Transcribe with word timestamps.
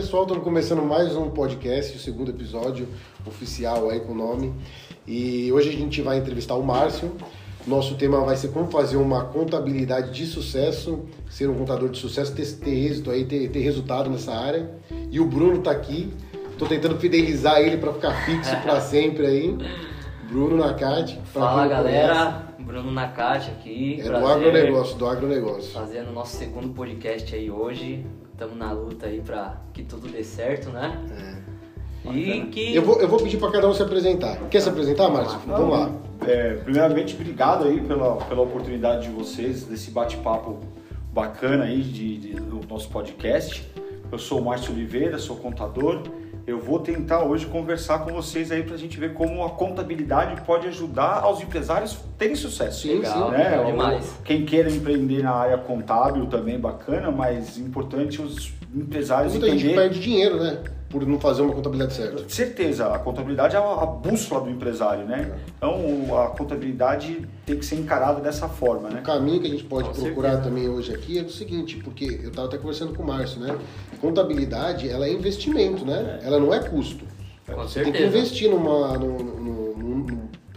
pessoal, 0.00 0.22
estamos 0.22 0.42
começando 0.42 0.80
mais 0.80 1.14
um 1.14 1.28
podcast, 1.28 1.94
o 1.94 2.00
segundo 2.00 2.30
episódio 2.30 2.88
oficial 3.26 3.90
aí 3.90 4.00
com 4.00 4.12
o 4.12 4.14
nome. 4.14 4.54
E 5.06 5.52
hoje 5.52 5.68
a 5.68 5.72
gente 5.72 6.00
vai 6.00 6.16
entrevistar 6.16 6.54
o 6.54 6.62
Márcio. 6.62 7.12
Nosso 7.66 7.96
tema 7.96 8.24
vai 8.24 8.34
ser 8.34 8.48
como 8.48 8.70
fazer 8.70 8.96
uma 8.96 9.26
contabilidade 9.26 10.10
de 10.12 10.24
sucesso, 10.24 11.04
ser 11.28 11.50
um 11.50 11.54
contador 11.54 11.90
de 11.90 11.98
sucesso, 11.98 12.34
ter, 12.34 12.50
ter 12.50 12.70
êxito 12.70 13.10
aí, 13.10 13.26
ter, 13.26 13.50
ter 13.50 13.60
resultado 13.60 14.08
nessa 14.08 14.32
área. 14.32 14.70
E 15.10 15.20
o 15.20 15.26
Bruno 15.26 15.58
está 15.58 15.70
aqui. 15.70 16.10
Estou 16.50 16.66
tentando 16.66 16.96
fidelizar 16.96 17.60
ele 17.60 17.76
para 17.76 17.92
ficar 17.92 18.24
fixo 18.24 18.56
para 18.62 18.80
sempre 18.80 19.26
aí. 19.26 19.58
Bruno 20.30 20.56
Nakati. 20.56 21.20
Fala 21.26 21.68
galera, 21.68 22.54
Bruno 22.58 22.90
Nakati 22.90 23.50
aqui. 23.50 24.00
É 24.00 24.04
do 24.04 24.26
agronegócio, 24.26 24.96
do 24.96 25.06
agronegócio. 25.06 25.72
Fazendo 25.72 26.10
nosso 26.10 26.38
segundo 26.38 26.70
podcast 26.70 27.34
aí 27.34 27.50
hoje. 27.50 28.06
Estamos 28.40 28.56
na 28.56 28.72
luta 28.72 29.04
aí 29.04 29.20
para 29.20 29.60
que 29.70 29.82
tudo 29.82 30.08
dê 30.08 30.24
certo, 30.24 30.70
né? 30.70 30.98
É. 32.06 32.10
E 32.10 32.46
que. 32.46 32.74
Eu 32.74 32.82
vou, 32.82 32.98
eu 32.98 33.06
vou 33.06 33.20
pedir 33.20 33.36
para 33.36 33.52
cada 33.52 33.68
um 33.68 33.74
se 33.74 33.82
apresentar. 33.82 34.48
Quer 34.48 34.62
se 34.62 34.68
apresentar, 34.70 35.10
Márcio? 35.10 35.38
Vamos 35.46 35.70
lá. 35.70 35.90
É, 36.26 36.54
primeiramente, 36.54 37.14
obrigado 37.14 37.66
aí 37.66 37.82
pela, 37.82 38.16
pela 38.16 38.40
oportunidade 38.40 39.08
de 39.08 39.10
vocês, 39.10 39.64
desse 39.64 39.90
bate-papo 39.90 40.58
bacana 41.12 41.64
aí 41.64 41.82
de, 41.82 42.16
de, 42.16 42.32
do 42.32 42.66
nosso 42.66 42.88
podcast. 42.88 43.70
Eu 44.10 44.18
sou 44.18 44.40
o 44.40 44.44
Márcio 44.46 44.72
Oliveira, 44.72 45.18
sou 45.18 45.36
contador. 45.36 46.02
Eu 46.46 46.58
vou 46.58 46.80
tentar 46.80 47.22
hoje 47.22 47.46
conversar 47.46 48.00
com 48.00 48.12
vocês 48.12 48.50
aí 48.50 48.62
para 48.62 48.74
a 48.74 48.78
gente 48.78 48.98
ver 48.98 49.14
como 49.14 49.44
a 49.44 49.50
contabilidade 49.50 50.40
pode 50.42 50.66
ajudar 50.68 51.20
aos 51.20 51.40
empresários 51.40 51.98
terem 52.18 52.34
sucesso. 52.34 52.82
Sim, 52.82 52.96
Legal, 52.96 53.30
né? 53.30 53.50
legal 53.50 53.66
demais. 53.66 54.14
Quem 54.24 54.44
queira 54.44 54.70
empreender 54.70 55.22
na 55.22 55.32
área 55.32 55.58
contábil 55.58 56.26
também 56.26 56.58
bacana, 56.58 57.10
mas 57.10 57.58
importante 57.58 58.20
os 58.20 58.52
empresários 58.74 59.32
Muita 59.32 59.50
gente 59.50 59.74
perde 59.74 60.00
dinheiro, 60.00 60.42
né? 60.42 60.62
Por 60.90 61.06
não 61.06 61.20
fazer 61.20 61.42
uma 61.42 61.54
contabilidade 61.54 61.94
certa. 61.94 62.28
Certeza, 62.28 62.92
a 62.92 62.98
contabilidade 62.98 63.54
é 63.54 63.58
a, 63.60 63.86
bússola 63.86 64.40
do 64.40 64.50
empresário, 64.50 65.04
né? 65.06 65.38
Então 65.56 66.18
a 66.20 66.26
contabilidade 66.30 67.28
tem 67.46 67.56
que 67.56 67.64
ser 67.64 67.76
encarada 67.76 68.20
dessa 68.20 68.48
forma, 68.48 68.88
O 68.88 68.92
né? 68.94 69.00
caminho 69.00 69.40
que 69.40 69.46
a 69.46 69.50
gente 69.50 69.62
pode 69.62 69.88
Com 69.90 69.94
procurar 69.94 70.30
certeza. 70.32 70.48
também 70.50 70.68
hoje 70.68 70.92
aqui 70.92 71.16
é 71.18 71.22
o 71.22 71.30
seguinte, 71.30 71.76
porque 71.76 72.18
eu 72.24 72.30
estava 72.30 72.48
até 72.48 72.58
conversando 72.58 72.92
com 72.92 73.04
o 73.04 73.06
Márcio, 73.06 73.38
né? 73.40 73.56
Contabilidade, 74.00 74.88
ela 74.88 75.06
é 75.06 75.12
investimento, 75.12 75.84
né? 75.86 76.18
Ela 76.24 76.40
não 76.40 76.52
é 76.52 76.58
custo. 76.58 77.04
Com 77.46 77.54
Você 77.62 77.82
tem 77.84 77.92
que 77.92 77.98
certeza. 77.98 78.18
investir 78.18 78.50
numa, 78.50 78.98
num, 78.98 79.16
num- 79.18 79.24
num- 79.24 79.39
num 79.39 79.39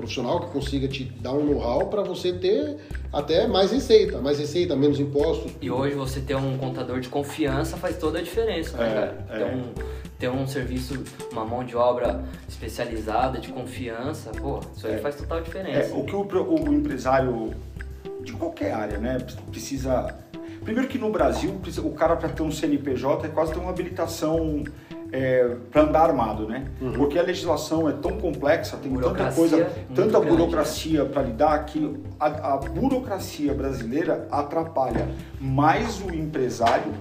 profissional 0.04 0.42
que 0.42 0.52
consiga 0.52 0.88
te 0.88 1.06
dar 1.06 1.32
um 1.34 1.46
know-how 1.46 1.88
para 1.88 2.04
você 2.04 2.34
ter 2.34 2.78
até 3.12 3.48
mais 3.48 3.72
receita. 3.72 4.20
Mais 4.20 4.38
receita, 4.38 4.76
menos 4.76 5.00
impostos. 5.00 5.52
E 5.62 5.72
hoje 5.72 5.96
você 5.96 6.20
ter 6.20 6.36
um 6.36 6.58
contador 6.58 7.00
de 7.00 7.08
confiança 7.10 7.78
faz 7.78 7.98
toda 7.98 8.20
a 8.20 8.22
diferença, 8.22 8.78
né, 8.78 8.90
É, 8.90 8.94
cara? 8.94 9.26
é. 9.30 9.38
Ter, 9.38 9.56
um, 9.56 9.64
ter 10.20 10.30
um 10.30 10.46
serviço, 10.48 11.02
uma 11.32 11.46
mão 11.46 11.64
de 11.64 11.76
obra 11.76 12.22
especializada, 12.48 13.40
de 13.40 13.50
confiança, 13.50 14.30
pô, 14.32 14.60
isso 14.76 14.86
aí 14.88 14.96
É. 14.96 14.98
faz 14.98 15.16
total 15.16 15.40
É, 15.40 15.42
diferença. 15.42 15.96
o 15.96 16.04
que 16.06 16.16
o, 16.16 16.22
o 16.22 16.74
empresário 16.74 17.54
de 18.22 18.34
qualquer 18.34 18.74
área, 18.74 18.98
né, 18.98 19.18
precisa. 19.50 20.14
Primeiro 20.64 20.88
que 20.88 20.98
no 20.98 21.10
Brasil, 21.12 21.60
o 21.84 21.90
cara 21.92 22.16
para 22.16 22.30
ter 22.30 22.42
um 22.42 22.50
CNPJ 22.52 23.26
é 23.28 23.30
quase 23.30 23.52
ter 23.52 23.60
uma 23.60 23.70
habilitação 23.70 24.64
para 25.72 25.84
andar 25.84 26.02
armado, 26.10 26.48
né? 26.48 26.66
Porque 26.96 27.20
a 27.20 27.22
legislação 27.22 27.88
é 27.88 27.92
tão 27.94 28.18
complexa, 28.18 28.78
tem 28.78 28.92
tanta 28.92 29.04
Burocracia 29.04 29.36
coisa, 29.36 29.58
muito 29.58 29.94
tanta 29.94 30.20
grande, 30.20 30.26
né? 30.26 30.32
burocracia 30.32 31.06
para 31.06 31.22
lidar 31.22 31.66
que 31.66 31.96
a, 32.20 32.54
a 32.54 32.58
burocracia 32.58 33.54
brasileira 33.54 34.28
atrapalha 34.32 35.08
mais 35.40 36.02
o 36.02 36.14
empresário 36.14 36.94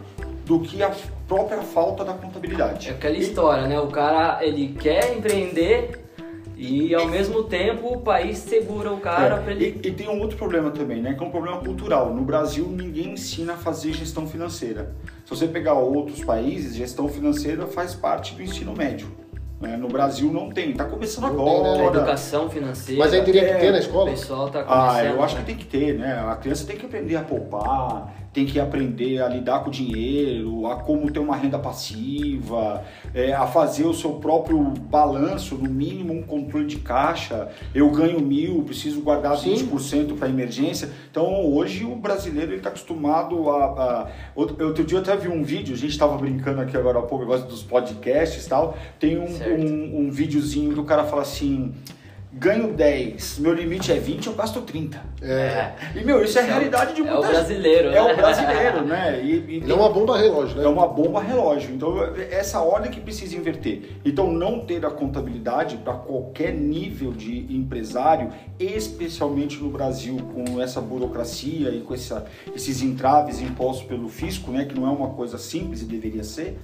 do 0.44 0.60
que 0.60 0.82
a 0.82 0.90
própria 1.26 1.62
falta 1.62 2.04
da 2.04 2.12
contabilidade. 2.12 2.88
É 2.88 2.92
aquela 2.92 3.16
história, 3.16 3.66
né? 3.66 3.80
O 3.80 3.86
cara, 3.86 4.44
ele 4.44 4.74
quer 4.78 5.16
empreender 5.16 6.01
e 6.62 6.94
ao 6.94 7.06
mesmo 7.08 7.42
tempo 7.44 7.92
o 7.94 8.00
país 8.00 8.38
segura 8.38 8.92
o 8.92 8.98
cara 8.98 9.36
É, 9.36 9.38
pra 9.40 9.52
ele... 9.52 9.80
e, 9.82 9.88
e 9.88 9.92
tem 9.92 10.08
um 10.08 10.20
outro 10.20 10.36
problema 10.36 10.70
também, 10.70 11.02
né? 11.02 11.14
Que 11.14 11.22
é 11.22 11.26
um 11.26 11.30
problema 11.30 11.58
cultural. 11.58 12.14
No 12.14 12.22
Brasil, 12.22 12.66
ninguém 12.68 13.12
ensina 13.12 13.54
a 13.54 13.56
fazer 13.56 13.92
gestão 13.92 14.26
financeira. 14.26 14.94
Se 15.24 15.30
você 15.30 15.48
pegar 15.48 15.74
outros 15.74 16.22
países, 16.24 16.74
gestão 16.74 17.08
financeira 17.08 17.66
faz 17.66 17.94
parte 17.94 18.34
do 18.34 18.42
ensino 18.42 18.74
médio. 18.76 19.08
né? 19.60 19.76
No 19.76 19.86
Brasil 19.88 20.32
não 20.32 20.50
tem, 20.50 20.70
está 20.70 20.84
começando 20.84 21.32
Não 21.34 21.44
tem, 21.44 21.62
né? 21.62 21.70
agora. 21.70 21.82
A 21.82 21.86
educação 21.98 22.50
financeira. 22.50 22.98
Mas 23.04 23.12
aí 23.12 23.22
teria 23.22 23.44
que 23.44 23.50
É, 23.50 23.58
ter 23.58 23.70
na 23.70 23.76
O 23.76 23.80
escola. 23.80 24.10
pessoal 24.10 24.48
tá 24.50 24.62
começando. 24.64 24.96
Ah, 24.96 25.04
eu 25.04 25.22
acho 25.22 25.34
que 25.36 25.40
né? 25.40 25.46
tem 25.46 25.56
que 25.56 25.64
ter, 25.66 25.94
né? 25.98 26.12
A 26.28 26.34
criança 26.36 26.66
tem 26.66 26.76
que 26.76 26.84
aprender 26.86 27.14
a 27.16 27.22
poupar, 27.22 28.12
tem 28.32 28.46
que 28.46 28.58
aprender 28.58 29.20
a 29.22 29.28
lidar 29.28 29.60
com 29.60 29.68
o 29.68 29.72
dinheiro, 29.72 30.66
a 30.66 30.76
como 30.76 31.10
ter 31.10 31.18
uma 31.18 31.36
renda 31.36 31.58
passiva, 31.58 32.82
é, 33.14 33.32
a 33.34 33.46
fazer 33.46 33.84
o 33.84 33.92
seu 33.92 34.14
próprio 34.14 34.58
balanço, 34.58 35.56
no 35.56 35.68
mínimo 35.68 36.14
um 36.14 36.22
controle 36.22 36.66
de 36.66 36.78
caixa. 36.78 37.48
Eu 37.74 37.90
ganho 37.90 38.20
mil, 38.20 38.62
preciso 38.62 39.02
guardar 39.02 39.36
Sim. 39.36 39.54
20% 39.54 40.16
para 40.16 40.28
emergência. 40.28 40.88
Então 41.10 41.44
hoje 41.52 41.84
o 41.84 41.94
brasileiro 41.94 42.54
está 42.54 42.70
acostumado 42.70 43.50
a, 43.50 43.64
a- 43.64 44.06
Outro, 44.34 44.82
dia 44.84 44.96
eu 44.98 45.02
até 45.02 45.14
vi 45.16 45.28
um 45.28 45.42
vídeo, 45.44 45.74
a 45.74 45.78
gente 45.78 45.90
estava 45.90 46.16
brincando 46.16 46.60
aqui 46.62 46.76
agora 46.76 46.98
há 46.98 47.02
pouco, 47.02 47.24
negócio 47.24 47.46
dos 47.46 47.62
podcasts 47.62 48.46
e 48.46 48.48
tal. 48.48 48.76
Tem 48.98 49.18
um, 49.18 49.26
um, 49.26 50.06
um 50.06 50.10
videozinho 50.10 50.72
que 50.72 50.80
o 50.80 50.84
cara 50.84 51.04
fala 51.04 51.22
assim. 51.22 51.72
Ganho 52.34 52.72
10, 52.72 53.40
meu 53.40 53.52
limite 53.52 53.92
é 53.92 53.96
20, 53.96 54.26
eu 54.26 54.32
gasto 54.32 54.62
30. 54.62 54.98
É. 55.20 55.72
E, 55.94 56.02
meu, 56.02 56.24
isso 56.24 56.38
é 56.38 56.42
a 56.42 56.46
é 56.46 56.48
realidade 56.48 56.94
de 56.94 57.02
é 57.02 57.04
o 57.04 57.06
muita 57.06 57.28
brasileiro, 57.28 57.88
É 57.88 57.92
né? 57.92 58.00
o 58.00 58.16
brasileiro, 58.16 58.84
né? 58.86 59.22
E, 59.22 59.62
e 59.66 59.70
é 59.70 59.74
uma 59.74 59.90
bomba 59.90 60.16
relógio, 60.16 60.56
né? 60.56 60.64
é 60.64 60.68
uma 60.68 60.88
bomba 60.88 61.20
relógio. 61.20 61.74
Então, 61.74 62.02
é 62.02 62.34
essa 62.34 62.62
ordem 62.62 62.90
que 62.90 63.00
precisa 63.00 63.36
inverter. 63.36 63.98
Então, 64.02 64.32
não 64.32 64.60
ter 64.60 64.84
a 64.86 64.90
contabilidade 64.90 65.76
para 65.76 65.92
qualquer 65.92 66.54
nível 66.54 67.12
de 67.12 67.54
empresário, 67.54 68.30
especialmente 68.58 69.58
no 69.62 69.68
Brasil, 69.68 70.16
com 70.34 70.58
essa 70.58 70.80
burocracia 70.80 71.68
e 71.68 71.82
com 71.82 71.92
essa, 71.92 72.24
esses 72.56 72.80
entraves 72.80 73.42
impostos 73.42 73.86
pelo 73.86 74.08
fisco, 74.08 74.50
né? 74.50 74.64
Que 74.64 74.74
não 74.74 74.86
é 74.86 74.90
uma 74.90 75.10
coisa 75.10 75.36
simples 75.36 75.82
e 75.82 75.84
deveria 75.84 76.24
ser. 76.24 76.58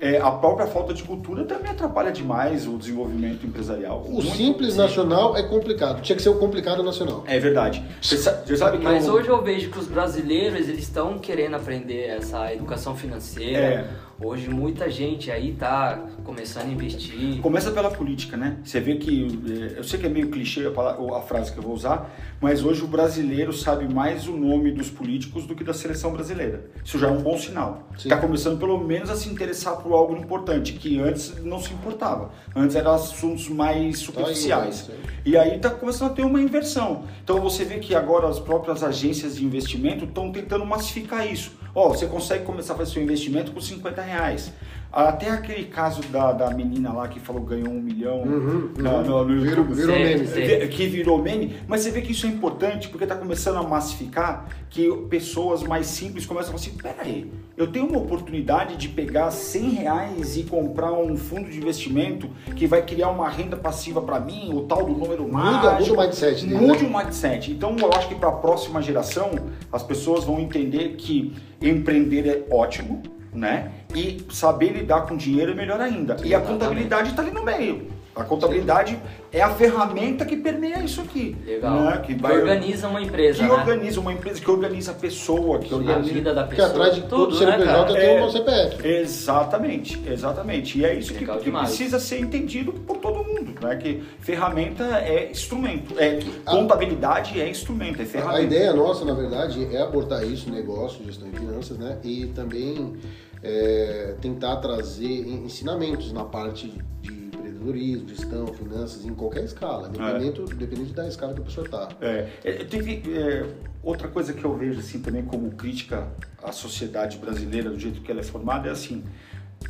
É, 0.00 0.18
a 0.20 0.30
própria 0.30 0.66
falta 0.66 0.94
de 0.94 1.02
cultura 1.02 1.44
também 1.44 1.70
atrapalha 1.70 2.12
demais 2.12 2.66
o 2.66 2.76
desenvolvimento 2.78 3.44
empresarial. 3.46 4.02
O 4.06 4.12
Muito- 4.14 4.30
simples 4.36 4.76
nacional 4.76 5.36
é 5.36 5.42
complicado. 5.42 6.00
Tinha 6.02 6.14
que 6.16 6.22
ser 6.22 6.28
o 6.28 6.38
complicado 6.38 6.82
nacional. 6.82 7.24
É 7.26 7.38
verdade. 7.38 7.84
Você 8.00 8.16
você 8.16 8.56
sabe 8.56 8.78
que 8.78 8.84
Mas 8.84 9.06
eu- 9.06 9.14
hoje 9.14 9.28
eu 9.28 9.42
vejo 9.42 9.70
que 9.70 9.78
os 9.78 9.86
brasileiros 9.86 10.68
eles 10.68 10.80
estão 10.84 11.18
querendo 11.18 11.56
aprender 11.56 12.06
essa 12.08 12.52
educação 12.52 12.94
financeira. 12.96 13.58
É. 13.58 13.88
Hoje 14.20 14.48
muita 14.50 14.90
gente 14.90 15.30
aí 15.30 15.52
tá 15.52 15.96
começando 16.24 16.64
a 16.66 16.72
investir. 16.72 17.40
Começa 17.40 17.70
pela 17.70 17.88
política, 17.88 18.36
né? 18.36 18.56
Você 18.64 18.80
vê 18.80 18.96
que, 18.96 19.28
eh, 19.48 19.78
eu 19.78 19.84
sei 19.84 20.00
que 20.00 20.06
é 20.06 20.08
meio 20.08 20.28
clichê 20.28 20.66
a, 20.66 20.72
palavra- 20.72 21.16
a 21.16 21.20
frase 21.22 21.52
que 21.52 21.58
eu 21.58 21.62
vou 21.62 21.72
usar, 21.72 22.10
mas 22.40 22.64
hoje 22.64 22.82
o 22.82 22.88
brasileiro 22.88 23.52
sabe 23.52 23.86
mais 23.92 24.26
o 24.26 24.32
nome 24.36 24.72
dos 24.72 24.90
políticos 24.90 25.46
do 25.46 25.54
que 25.54 25.62
da 25.62 25.72
seleção 25.72 26.12
brasileira. 26.12 26.68
Isso 26.84 26.98
já 26.98 27.06
é 27.06 27.10
um 27.12 27.22
bom 27.22 27.38
sinal. 27.38 27.88
Está 27.96 28.16
começando 28.16 28.58
pelo 28.58 28.76
menos 28.82 29.08
a 29.08 29.14
se 29.14 29.28
interessar 29.28 29.76
por 29.76 29.92
algo 29.92 30.16
importante, 30.16 30.72
que 30.72 30.98
antes 30.98 31.40
não 31.44 31.60
se 31.60 31.72
importava. 31.72 32.32
Antes 32.56 32.74
eram 32.74 32.90
assuntos 32.94 33.48
mais 33.48 34.00
superficiais. 34.00 34.88
né? 34.88 34.94
E 35.24 35.36
aí 35.36 35.56
está 35.56 35.70
começando 35.70 36.10
a 36.10 36.14
ter 36.14 36.24
uma 36.24 36.42
inversão. 36.42 37.04
Então 37.22 37.40
você 37.40 37.64
vê 37.64 37.78
que 37.78 37.94
agora 37.94 38.26
as 38.26 38.40
próprias 38.40 38.82
agências 38.82 39.36
de 39.36 39.44
investimento 39.44 40.06
estão 40.06 40.32
tentando 40.32 40.66
massificar 40.66 41.24
isso. 41.30 41.52
Ó, 41.74 41.90
você 41.90 42.06
consegue 42.06 42.44
começar 42.44 42.72
a 42.72 42.76
fazer 42.76 42.92
seu 42.94 43.02
investimento 43.02 43.52
por 43.52 43.62
50 43.62 44.02
reais. 44.08 44.52
Até 44.90 45.28
aquele 45.28 45.64
caso 45.64 46.00
da, 46.08 46.32
da 46.32 46.50
menina 46.50 46.90
lá 46.94 47.06
que 47.08 47.20
falou 47.20 47.42
que 47.42 47.50
ganhou 47.50 47.68
um 47.68 47.78
milhão 47.80 48.22
Uhum, 48.22 48.70
uhum. 48.78 48.82
no, 48.82 49.02
no 49.26 49.26
Virou- 49.26 49.44
YouTube. 49.44 49.74
virou 49.74 49.94
Sei, 49.94 50.04
meme. 50.16 50.26
sei. 50.26 50.68
Que 50.68 50.86
virou 50.86 51.22
meme, 51.22 51.56
mas 51.68 51.82
você 51.82 51.90
vê 51.90 52.00
que 52.00 52.12
isso 52.12 52.24
é 52.26 52.30
importante 52.30 52.88
porque 52.88 53.04
está 53.04 53.14
começando 53.14 53.58
a 53.58 53.62
massificar 53.62 54.46
que 54.70 54.90
pessoas 55.10 55.62
mais 55.62 55.86
simples 55.88 56.24
começam 56.24 56.54
a 56.54 56.58
falar 56.58 56.70
assim: 56.70 56.78
peraí, 57.04 57.30
eu 57.54 57.66
tenho 57.66 57.86
uma 57.86 57.98
oportunidade 57.98 58.76
de 58.78 58.88
pegar 58.88 59.30
100 59.30 59.62
reais 59.72 60.38
e 60.38 60.44
comprar 60.44 60.90
um 60.94 61.18
fundo 61.18 61.50
de 61.50 61.58
investimento 61.58 62.30
que 62.56 62.66
vai 62.66 62.80
criar 62.80 63.10
uma 63.10 63.28
renda 63.28 63.58
passiva 63.58 64.00
para 64.00 64.18
mim, 64.18 64.52
o 64.54 64.62
tal 64.62 64.86
do 64.86 64.92
número 64.94 65.24
Muda, 65.24 65.32
mágico. 65.34 65.90
muda 65.90 66.02
o 66.02 66.06
mindset 66.06 66.46
dele. 66.46 66.66
Mude 66.66 66.84
né? 66.84 66.88
o 66.90 66.96
mindset. 66.98 67.50
Então 67.52 67.76
eu 67.78 67.90
acho 67.92 68.08
que 68.08 68.14
para 68.14 68.30
a 68.30 68.32
próxima 68.32 68.80
geração 68.80 69.32
as 69.70 69.82
pessoas 69.82 70.24
vão 70.24 70.40
entender 70.40 70.94
que 70.96 71.34
empreender 71.60 72.26
é 72.26 72.54
ótimo, 72.54 73.02
né? 73.32 73.70
E 73.94 74.26
saber 74.30 74.72
lidar 74.72 75.02
com 75.02 75.16
dinheiro 75.16 75.52
é 75.52 75.54
melhor 75.54 75.80
ainda. 75.80 76.16
e 76.24 76.34
a 76.34 76.40
contabilidade 76.40 77.10
está 77.10 77.22
ali 77.22 77.30
no 77.30 77.44
meio. 77.44 77.97
A 78.18 78.24
contabilidade 78.24 78.98
é 79.32 79.40
a 79.40 79.50
ferramenta 79.50 80.24
que 80.24 80.36
permeia 80.36 80.82
isso 80.82 81.00
aqui. 81.00 81.36
Legal. 81.46 81.72
Né? 81.80 81.98
Que, 82.04 82.14
Que 82.14 82.20
vai, 82.20 82.36
organiza 82.38 82.88
uma 82.88 83.00
empresa, 83.00 83.38
que 83.38 83.44
né? 83.48 83.52
organiza 83.52 84.00
uma 84.00 84.12
empresa, 84.12 84.40
que 84.40 84.50
organiza 84.50 84.90
a 84.90 84.94
pessoa, 84.94 85.58
que 85.60 85.72
A 85.72 85.76
organiza. 85.76 86.12
vida 86.12 86.34
da 86.34 86.44
pessoa. 86.44 86.68
atrás 86.68 86.94
de 86.94 87.02
todo 87.02 87.30
tudo, 87.32 87.44
né, 87.46 87.52
CNPJ 87.52 87.84
cara? 87.86 87.94
tem 88.00 88.16
É. 88.16 88.24
um 88.24 88.30
CPF. 88.30 88.88
Exatamente, 88.88 90.02
exatamente. 90.06 90.78
E 90.78 90.84
é 90.84 90.94
isso 90.94 91.12
que, 91.12 91.20
Legal 91.20 91.38
que 91.38 91.50
precisa 91.50 91.98
ser 91.98 92.20
entendido 92.20 92.72
por 92.72 92.96
todo 92.98 93.22
mundo, 93.24 93.54
né? 93.62 93.76
Que 93.76 94.02
ferramenta 94.20 94.84
é 94.98 95.30
instrumento, 95.30 95.94
é 95.98 96.18
A- 96.46 96.50
contabilidade 96.50 97.40
é 97.40 97.48
instrumento, 97.48 98.00
é 98.02 98.04
ferramenta. 98.04 98.38
A 98.38 98.42
ideia 98.42 98.72
nossa, 98.72 99.04
na 99.04 99.14
verdade, 99.14 99.68
é 99.74 99.80
abordar 99.80 100.24
isso, 100.24 100.50
negócio, 100.50 101.04
gestão 101.04 101.28
de 101.30 101.38
finanças, 101.38 101.78
né? 101.78 101.98
E 102.02 102.26
também 102.34 102.94
é, 103.42 104.14
tentar 104.20 104.56
trazer 104.56 105.06
ensinamentos 105.28 106.12
na 106.12 106.24
parte 106.24 106.74
de 107.00 107.27
empreendedorismo, 107.58 108.08
gestão, 108.08 108.46
finanças, 108.48 109.04
em 109.04 109.14
qualquer 109.14 109.44
escala, 109.44 109.88
independente, 109.88 110.40
é. 110.40 110.44
independente 110.44 110.92
da 110.92 111.08
escala 111.08 111.34
que 111.34 111.40
a 111.40 111.44
pessoa 111.44 111.66
está. 111.66 111.88
É, 112.00 112.28
é, 112.44 112.52
teve, 112.64 113.02
é, 113.12 113.46
outra 113.82 114.08
coisa 114.08 114.32
que 114.32 114.44
eu 114.44 114.56
vejo 114.56 114.80
assim 114.80 115.00
também 115.00 115.24
como 115.24 115.50
crítica 115.50 116.08
à 116.42 116.52
sociedade 116.52 117.18
brasileira 117.18 117.70
do 117.70 117.78
jeito 117.78 118.00
que 118.00 118.10
ela 118.10 118.20
é 118.20 118.24
formada 118.24 118.68
é 118.68 118.70
assim 118.70 119.04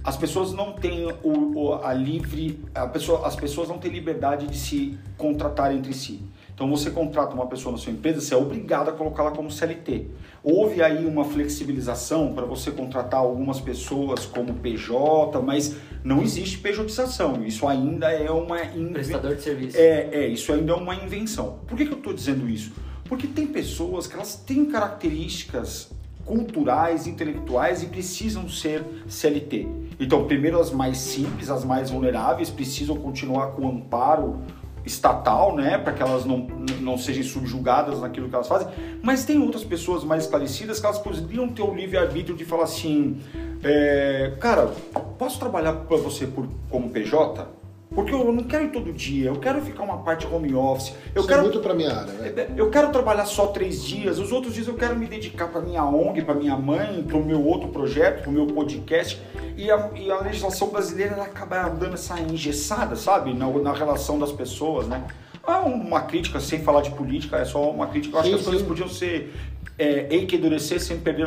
as 0.04 0.16
pessoas 0.18 0.52
não 0.52 0.74
têm 0.74 1.06
o, 1.22 1.58
o, 1.58 1.74
a 1.74 1.94
livre 1.94 2.62
a 2.74 2.86
pessoa, 2.86 3.26
as 3.26 3.34
pessoas 3.34 3.68
não 3.68 3.78
têm 3.78 3.90
liberdade 3.90 4.46
de 4.46 4.56
se 4.56 4.98
contratar 5.16 5.74
entre 5.74 5.94
si 5.94 6.22
então 6.58 6.68
você 6.68 6.90
contrata 6.90 7.36
uma 7.36 7.46
pessoa 7.46 7.70
na 7.70 7.78
sua 7.78 7.92
empresa, 7.92 8.20
você 8.20 8.34
é 8.34 8.36
obrigado 8.36 8.88
a 8.88 8.92
colocá-la 8.92 9.30
como 9.30 9.48
CLT. 9.48 10.08
Houve 10.42 10.82
aí 10.82 11.06
uma 11.06 11.24
flexibilização 11.24 12.34
para 12.34 12.44
você 12.46 12.72
contratar 12.72 13.20
algumas 13.20 13.60
pessoas 13.60 14.26
como 14.26 14.52
PJ, 14.54 15.40
mas 15.40 15.76
não 16.02 16.20
existe 16.20 16.58
pejotização. 16.58 17.44
Isso 17.46 17.64
ainda 17.68 18.10
é 18.10 18.28
uma 18.32 18.60
inven... 18.64 18.92
prestador 18.92 19.36
de 19.36 19.42
serviço. 19.42 19.76
É, 19.78 20.08
é, 20.10 20.26
isso 20.26 20.52
ainda 20.52 20.72
é 20.72 20.74
uma 20.74 20.96
invenção. 20.96 21.60
Por 21.64 21.78
que, 21.78 21.86
que 21.86 21.92
eu 21.92 21.98
estou 21.98 22.12
dizendo 22.12 22.48
isso? 22.48 22.72
Porque 23.04 23.28
tem 23.28 23.46
pessoas 23.46 24.08
que 24.08 24.14
elas 24.16 24.34
têm 24.34 24.64
características 24.64 25.92
culturais, 26.24 27.06
intelectuais 27.06 27.84
e 27.84 27.86
precisam 27.86 28.48
ser 28.48 28.84
CLT. 29.06 29.66
Então, 30.00 30.26
primeiro 30.26 30.60
as 30.60 30.72
mais 30.72 30.98
simples, 30.98 31.50
as 31.50 31.64
mais 31.64 31.90
vulneráveis 31.90 32.50
precisam 32.50 32.96
continuar 32.96 33.52
com 33.52 33.68
amparo 33.68 34.42
estatal, 34.88 35.54
né, 35.54 35.78
para 35.78 35.92
que 35.92 36.02
elas 36.02 36.24
não, 36.24 36.38
não 36.80 36.98
sejam 36.98 37.22
subjugadas 37.22 38.00
naquilo 38.00 38.28
que 38.28 38.34
elas 38.34 38.48
fazem, 38.48 38.68
mas 39.02 39.24
tem 39.24 39.40
outras 39.40 39.62
pessoas 39.62 40.02
mais 40.02 40.24
esclarecidas 40.24 40.80
que 40.80 40.86
elas 40.86 40.98
poderiam 40.98 41.48
ter 41.48 41.62
o 41.62 41.72
livre-arbítrio 41.74 42.36
de 42.36 42.44
falar 42.44 42.64
assim, 42.64 43.20
é, 43.62 44.32
cara, 44.40 44.72
posso 45.18 45.38
trabalhar 45.38 45.74
para 45.74 45.96
você 45.98 46.26
por, 46.26 46.48
como 46.70 46.88
PJ? 46.90 47.57
Porque 47.94 48.12
eu 48.12 48.32
não 48.32 48.44
quero 48.44 48.64
ir 48.64 48.70
todo 48.70 48.92
dia, 48.92 49.28
eu 49.28 49.36
quero 49.36 49.62
ficar 49.62 49.82
uma 49.82 49.98
parte 49.98 50.26
home 50.26 50.54
office. 50.54 50.92
Eu 51.14 51.20
Isso 51.20 51.28
quero 51.28 51.40
é 51.40 51.42
muito 51.44 51.60
para 51.60 51.74
minha 51.74 51.90
área, 51.90 52.12
né? 52.12 52.32
É, 52.36 52.48
eu 52.56 52.70
quero 52.70 52.90
trabalhar 52.90 53.24
só 53.24 53.46
três 53.46 53.82
dias, 53.82 54.18
os 54.18 54.30
outros 54.30 54.54
dias 54.54 54.68
eu 54.68 54.74
quero 54.74 54.94
me 54.96 55.06
dedicar 55.06 55.48
para 55.48 55.60
minha 55.60 55.82
ONG, 55.84 56.22
para 56.22 56.34
minha 56.34 56.56
mãe, 56.56 57.02
para 57.02 57.16
o 57.16 57.24
meu 57.24 57.42
outro 57.42 57.68
projeto, 57.68 58.22
para 58.22 58.30
o 58.30 58.32
meu 58.32 58.46
podcast. 58.46 59.20
E 59.56 59.70
a, 59.70 59.90
e 59.96 60.10
a, 60.10 60.20
legislação 60.20 60.68
brasileira 60.68 61.14
ela 61.14 61.24
acaba 61.24 61.68
dando 61.70 61.94
essa 61.94 62.20
engessada, 62.20 62.94
sabe, 62.94 63.32
na, 63.32 63.48
na 63.48 63.72
relação 63.72 64.18
das 64.18 64.32
pessoas, 64.32 64.86
né? 64.86 65.04
Ah, 65.42 65.60
uma 65.60 66.02
crítica 66.02 66.40
sem 66.40 66.60
falar 66.60 66.82
de 66.82 66.90
política, 66.90 67.38
é 67.38 67.44
só 67.46 67.70
uma 67.70 67.86
crítica. 67.86 68.16
Eu 68.16 68.20
acho 68.20 68.28
sim, 68.28 68.34
que 68.34 68.40
as 68.40 68.46
coisas 68.46 68.66
podiam 68.66 68.88
ser 68.88 69.32
é, 69.78 70.08
ei 70.10 70.26
que 70.26 70.36
endurecer 70.36 70.80
sem 70.80 70.98
perder 70.98 71.26